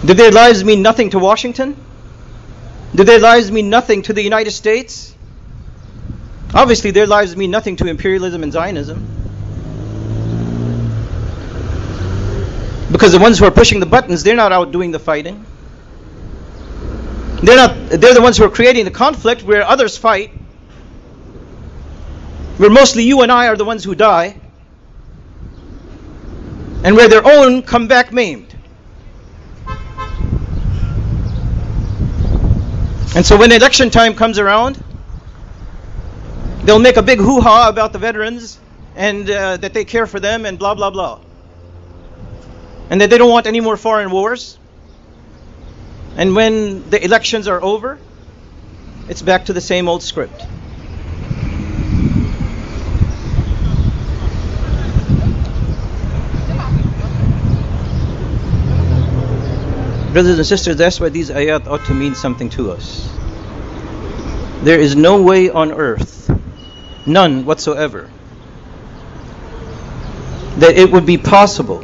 Do 0.03 0.15
their 0.15 0.31
lives 0.31 0.63
mean 0.63 0.81
nothing 0.81 1.11
to 1.11 1.19
Washington? 1.19 1.77
Do 2.93 3.03
their 3.03 3.19
lives 3.19 3.51
mean 3.51 3.69
nothing 3.69 4.01
to 4.03 4.13
the 4.13 4.21
United 4.21 4.51
States? 4.51 5.15
Obviously, 6.53 6.91
their 6.91 7.07
lives 7.07 7.35
mean 7.37 7.49
nothing 7.49 7.77
to 7.77 7.87
imperialism 7.87 8.43
and 8.43 8.51
Zionism. 8.51 9.07
Because 12.91 13.13
the 13.13 13.19
ones 13.19 13.39
who 13.39 13.45
are 13.45 13.51
pushing 13.51 13.79
the 13.79 13.85
buttons, 13.85 14.23
they're 14.23 14.35
not 14.35 14.51
out 14.51 14.71
doing 14.71 14.91
the 14.91 14.99
fighting. 14.99 15.45
They're 17.41 17.55
not 17.55 17.89
they're 17.89 18.13
the 18.13 18.21
ones 18.21 18.37
who 18.37 18.43
are 18.43 18.49
creating 18.49 18.85
the 18.85 18.91
conflict 18.91 19.43
where 19.43 19.63
others 19.63 19.97
fight. 19.97 20.31
Where 22.57 22.69
mostly 22.69 23.03
you 23.03 23.21
and 23.21 23.31
I 23.31 23.47
are 23.47 23.55
the 23.55 23.65
ones 23.65 23.83
who 23.85 23.95
die. 23.95 24.35
And 26.83 26.95
where 26.95 27.07
their 27.07 27.25
own 27.25 27.63
come 27.63 27.87
back 27.87 28.11
maimed. 28.11 28.50
And 33.13 33.25
so 33.25 33.37
when 33.37 33.51
election 33.51 33.89
time 33.89 34.15
comes 34.15 34.39
around, 34.39 34.81
they'll 36.63 36.79
make 36.79 36.95
a 36.97 37.01
big 37.01 37.19
hoo 37.19 37.41
ha 37.41 37.67
about 37.67 37.91
the 37.91 37.99
veterans 37.99 38.57
and 38.95 39.29
uh, 39.29 39.57
that 39.57 39.73
they 39.73 39.83
care 39.83 40.07
for 40.07 40.19
them 40.19 40.45
and 40.45 40.57
blah, 40.57 40.75
blah, 40.75 40.89
blah. 40.89 41.19
And 42.89 43.01
that 43.01 43.09
they 43.09 43.17
don't 43.17 43.29
want 43.29 43.47
any 43.47 43.59
more 43.59 43.75
foreign 43.75 44.11
wars. 44.11 44.57
And 46.15 46.35
when 46.35 46.89
the 46.89 47.03
elections 47.03 47.47
are 47.47 47.61
over, 47.61 47.99
it's 49.09 49.21
back 49.21 49.45
to 49.45 49.53
the 49.53 49.61
same 49.61 49.89
old 49.89 50.03
script. 50.03 50.45
Brothers 60.13 60.37
and 60.37 60.45
sisters, 60.45 60.75
that's 60.75 60.99
why 60.99 61.07
these 61.07 61.29
ayat 61.29 61.67
ought 61.67 61.85
to 61.85 61.93
mean 61.93 62.15
something 62.15 62.49
to 62.51 62.71
us. 62.71 63.09
There 64.61 64.79
is 64.79 64.95
no 64.95 65.21
way 65.21 65.49
on 65.49 65.71
earth, 65.71 66.29
none 67.05 67.45
whatsoever, 67.45 68.09
that 70.57 70.77
it 70.77 70.91
would 70.91 71.05
be 71.05 71.17
possible 71.17 71.79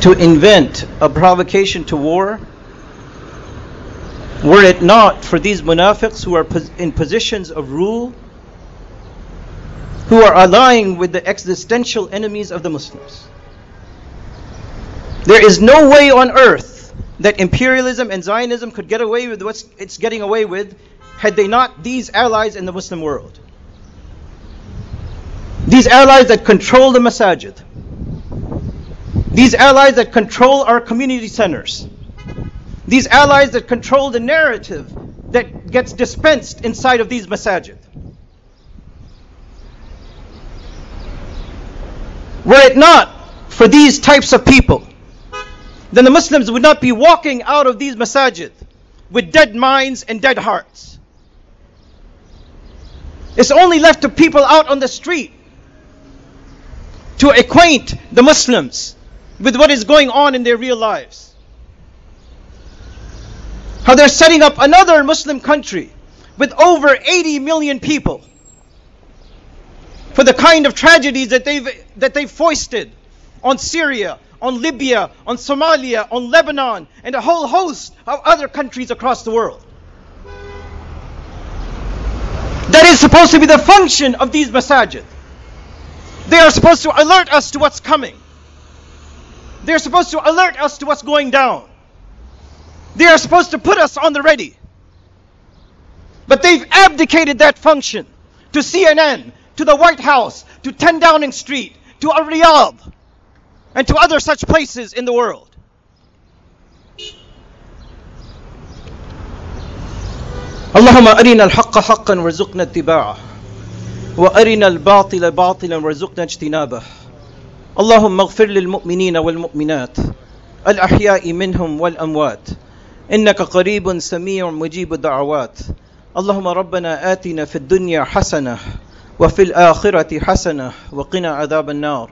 to 0.00 0.12
invent 0.12 0.86
a 1.00 1.10
provocation 1.10 1.84
to 1.84 1.96
war 1.96 2.40
were 4.42 4.62
it 4.64 4.80
not 4.80 5.22
for 5.22 5.38
these 5.38 5.60
munafiqs 5.60 6.24
who 6.24 6.34
are 6.34 6.46
in 6.78 6.92
positions 6.92 7.50
of 7.50 7.70
rule, 7.70 8.14
who 10.08 10.22
are 10.22 10.34
allying 10.34 10.96
with 10.96 11.12
the 11.12 11.26
existential 11.26 12.08
enemies 12.10 12.50
of 12.50 12.62
the 12.62 12.70
Muslims. 12.70 13.29
There 15.24 15.44
is 15.44 15.60
no 15.60 15.90
way 15.90 16.10
on 16.10 16.30
earth 16.30 16.94
that 17.20 17.38
imperialism 17.38 18.10
and 18.10 18.24
Zionism 18.24 18.70
could 18.70 18.88
get 18.88 19.00
away 19.00 19.28
with 19.28 19.42
what 19.42 19.62
it's 19.78 19.98
getting 19.98 20.22
away 20.22 20.46
with 20.46 20.78
had 21.18 21.36
they 21.36 21.46
not 21.46 21.82
these 21.82 22.10
allies 22.10 22.56
in 22.56 22.64
the 22.64 22.72
Muslim 22.72 23.02
world. 23.02 23.38
These 25.66 25.86
allies 25.86 26.28
that 26.28 26.44
control 26.46 26.92
the 26.92 26.98
masajid. 26.98 27.60
These 29.30 29.54
allies 29.54 29.96
that 29.96 30.12
control 30.12 30.62
our 30.62 30.80
community 30.80 31.28
centers. 31.28 31.86
These 32.88 33.06
allies 33.06 33.50
that 33.50 33.68
control 33.68 34.10
the 34.10 34.20
narrative 34.20 34.90
that 35.32 35.70
gets 35.70 35.92
dispensed 35.92 36.64
inside 36.64 37.00
of 37.00 37.08
these 37.08 37.26
masajid. 37.26 37.76
Were 42.44 42.60
it 42.66 42.76
not 42.76 43.14
for 43.48 43.68
these 43.68 44.00
types 44.00 44.32
of 44.32 44.46
people, 44.46 44.86
then 45.92 46.04
the 46.04 46.10
Muslims 46.10 46.50
would 46.50 46.62
not 46.62 46.80
be 46.80 46.92
walking 46.92 47.42
out 47.42 47.66
of 47.66 47.78
these 47.78 47.96
masajid 47.96 48.52
with 49.10 49.32
dead 49.32 49.54
minds 49.54 50.02
and 50.04 50.22
dead 50.22 50.38
hearts. 50.38 50.98
It's 53.36 53.50
only 53.50 53.78
left 53.78 54.02
to 54.02 54.08
people 54.08 54.44
out 54.44 54.68
on 54.68 54.78
the 54.78 54.88
street 54.88 55.32
to 57.18 57.30
acquaint 57.30 57.94
the 58.12 58.22
Muslims 58.22 58.96
with 59.38 59.56
what 59.56 59.70
is 59.70 59.84
going 59.84 60.10
on 60.10 60.34
in 60.34 60.42
their 60.42 60.56
real 60.56 60.76
lives. 60.76 61.34
How 63.84 63.94
they're 63.94 64.08
setting 64.08 64.42
up 64.42 64.58
another 64.58 65.02
Muslim 65.04 65.40
country 65.40 65.90
with 66.38 66.52
over 66.52 66.96
80 66.96 67.38
million 67.40 67.80
people 67.80 68.22
for 70.14 70.24
the 70.24 70.34
kind 70.34 70.66
of 70.66 70.74
tragedies 70.74 71.28
that 71.28 71.44
they've, 71.44 71.68
that 71.96 72.14
they've 72.14 72.30
foisted 72.30 72.90
on 73.42 73.58
Syria, 73.58 74.18
on 74.40 74.60
Libya, 74.60 75.10
on 75.26 75.36
Somalia, 75.36 76.06
on 76.10 76.30
Lebanon, 76.30 76.86
and 77.04 77.14
a 77.14 77.20
whole 77.20 77.46
host 77.46 77.94
of 78.06 78.20
other 78.24 78.48
countries 78.48 78.90
across 78.90 79.22
the 79.22 79.30
world. 79.30 79.64
That 82.70 82.84
is 82.86 83.00
supposed 83.00 83.32
to 83.32 83.40
be 83.40 83.46
the 83.46 83.58
function 83.58 84.14
of 84.14 84.30
these 84.32 84.50
masajid. 84.50 85.04
They 86.28 86.38
are 86.38 86.50
supposed 86.50 86.82
to 86.82 87.02
alert 87.02 87.32
us 87.32 87.50
to 87.52 87.58
what's 87.58 87.80
coming. 87.80 88.16
They're 89.64 89.78
supposed 89.78 90.12
to 90.12 90.30
alert 90.30 90.60
us 90.60 90.78
to 90.78 90.86
what's 90.86 91.02
going 91.02 91.30
down. 91.30 91.68
They 92.96 93.06
are 93.06 93.18
supposed 93.18 93.50
to 93.50 93.58
put 93.58 93.78
us 93.78 93.96
on 93.96 94.12
the 94.12 94.22
ready. 94.22 94.56
But 96.26 96.42
they've 96.42 96.64
abdicated 96.70 97.38
that 97.38 97.58
function 97.58 98.06
to 98.52 98.60
CNN, 98.60 99.32
to 99.56 99.64
the 99.64 99.74
White 99.76 100.00
House, 100.00 100.44
to 100.62 100.72
10 100.72 101.00
Downing 101.00 101.32
Street, 101.32 101.74
to 102.00 102.08
Riyadh 102.08 102.92
and 103.75 103.87
to 103.87 103.95
other 103.95 104.19
such 104.19 104.45
places 104.47 104.93
in 104.93 105.05
the 105.05 105.13
world. 105.13 105.49
اللهم 110.75 111.07
أرنا 111.07 111.43
الحق 111.43 111.79
حقا 111.79 112.19
وارزقنا 112.19 112.63
اتباعه 112.63 113.17
وأرنا 114.17 114.67
الباطل 114.67 115.31
باطلا 115.31 115.77
وارزقنا 115.77 116.23
اجتنابه 116.23 116.81
اللهم 117.79 118.19
اغفر 118.21 118.45
للمؤمنين 118.45 119.17
والمؤمنات 119.17 119.97
الأحياء 120.67 121.33
منهم 121.33 121.81
والأموات 121.81 122.49
إنك 123.13 123.41
قريب 123.41 123.99
سميع 123.99 124.49
مجيب 124.49 124.93
الدعوات 124.93 125.59
اللهم 126.17 126.47
ربنا 126.47 127.11
آتنا 127.11 127.45
في 127.45 127.55
الدنيا 127.55 128.03
حسنة 128.03 128.57
وفي 129.19 129.41
الآخرة 129.41 130.19
حسنة 130.19 130.71
وقنا 130.91 131.35
عذاب 131.35 131.69
النار 131.69 132.11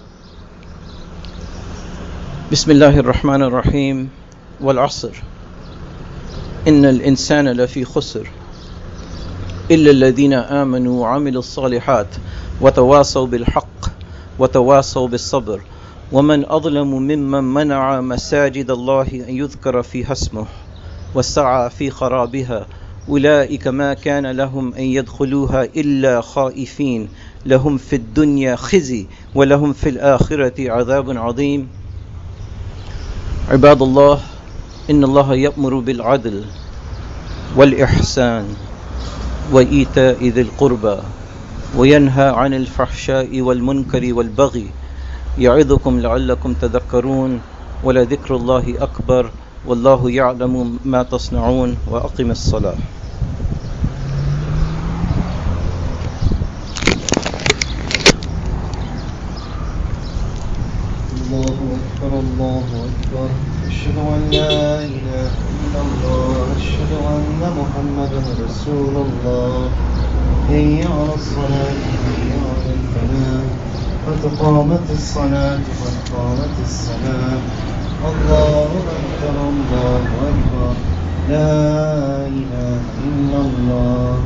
بسم 2.51 2.71
الله 2.71 2.99
الرحمن 2.99 3.43
الرحيم 3.43 4.09
والعصر. 4.61 5.23
إن 6.67 6.85
الإنسان 6.85 7.49
لفي 7.49 7.85
خسر 7.85 8.27
إلا 9.71 9.91
الذين 9.91 10.33
آمنوا 10.33 11.01
وعملوا 11.01 11.39
الصالحات 11.39 12.07
وتواصوا 12.61 13.27
بالحق 13.27 13.85
وتواصوا 14.39 15.07
بالصبر. 15.07 15.61
ومن 16.11 16.45
أظلم 16.45 16.93
ممن 16.93 17.43
منع 17.43 18.01
مساجد 18.01 18.71
الله 18.71 19.07
أن 19.29 19.37
يذكر 19.37 19.83
فيها 19.83 20.11
اسمه 20.11 20.45
وسعى 21.15 21.69
في 21.69 21.89
خرابها 21.89 22.67
أولئك 23.09 23.67
ما 23.67 23.93
كان 23.93 24.31
لهم 24.31 24.73
أن 24.73 24.83
يدخلوها 24.83 25.63
إلا 25.63 26.21
خائفين. 26.21 27.09
لهم 27.45 27.77
في 27.77 27.95
الدنيا 27.95 28.55
خزي 28.55 29.07
ولهم 29.35 29.73
في 29.73 29.89
الآخرة 29.89 30.71
عذاب 30.71 31.17
عظيم. 31.17 31.80
عباد 33.51 33.81
الله 33.81 34.19
إن 34.89 35.03
الله 35.03 35.35
يأمر 35.35 35.79
بالعدل 35.79 36.45
والإحسان 37.55 38.45
وإيتاء 39.51 40.23
ذي 40.23 40.41
القربى 40.41 40.97
وينهى 41.77 42.27
عن 42.29 42.53
الفحشاء 42.53 43.41
والمنكر 43.41 44.13
والبغي 44.13 44.67
يعظكم 45.37 45.99
لعلكم 45.99 46.53
تذكرون 46.53 47.41
ولذكر 47.83 48.35
الله 48.35 48.75
أكبر 48.79 49.31
والله 49.67 50.11
يعلم 50.11 50.79
ما 50.85 51.03
تصنعون 51.03 51.77
وأقم 51.91 52.31
الصلاة. 52.31 52.79
الله 61.31 61.80
أكبر 62.01 62.19
الله 62.19 62.57
أكبر. 62.57 63.29
أشهد 63.67 63.97
أن 63.97 64.29
لا 64.31 64.85
إله 64.85 65.31
إلا 65.53 65.81
الله. 65.81 66.47
أشهد 66.57 66.91
أن 66.91 67.41
محمدا 67.61 68.21
رسول 68.45 68.95
الله. 69.05 69.69
حي 70.47 70.83
على 70.83 71.13
الصلاة 71.15 71.81
حي 72.01 72.29
على 72.33 72.73
الفلاح. 72.77 73.45
قد 74.07 74.21
قامت 74.39 74.91
الصلاة 74.91 75.61
قد 75.81 75.95
قامت 76.17 76.55
الصلاة. 76.63 77.41
الله 78.09 78.69
أكبر 78.97 79.35
الله 79.49 80.01
أكبر. 80.29 80.73
لا 81.29 81.53
إله 82.27 82.81
إلا 83.05 83.37
الله. 83.37 84.19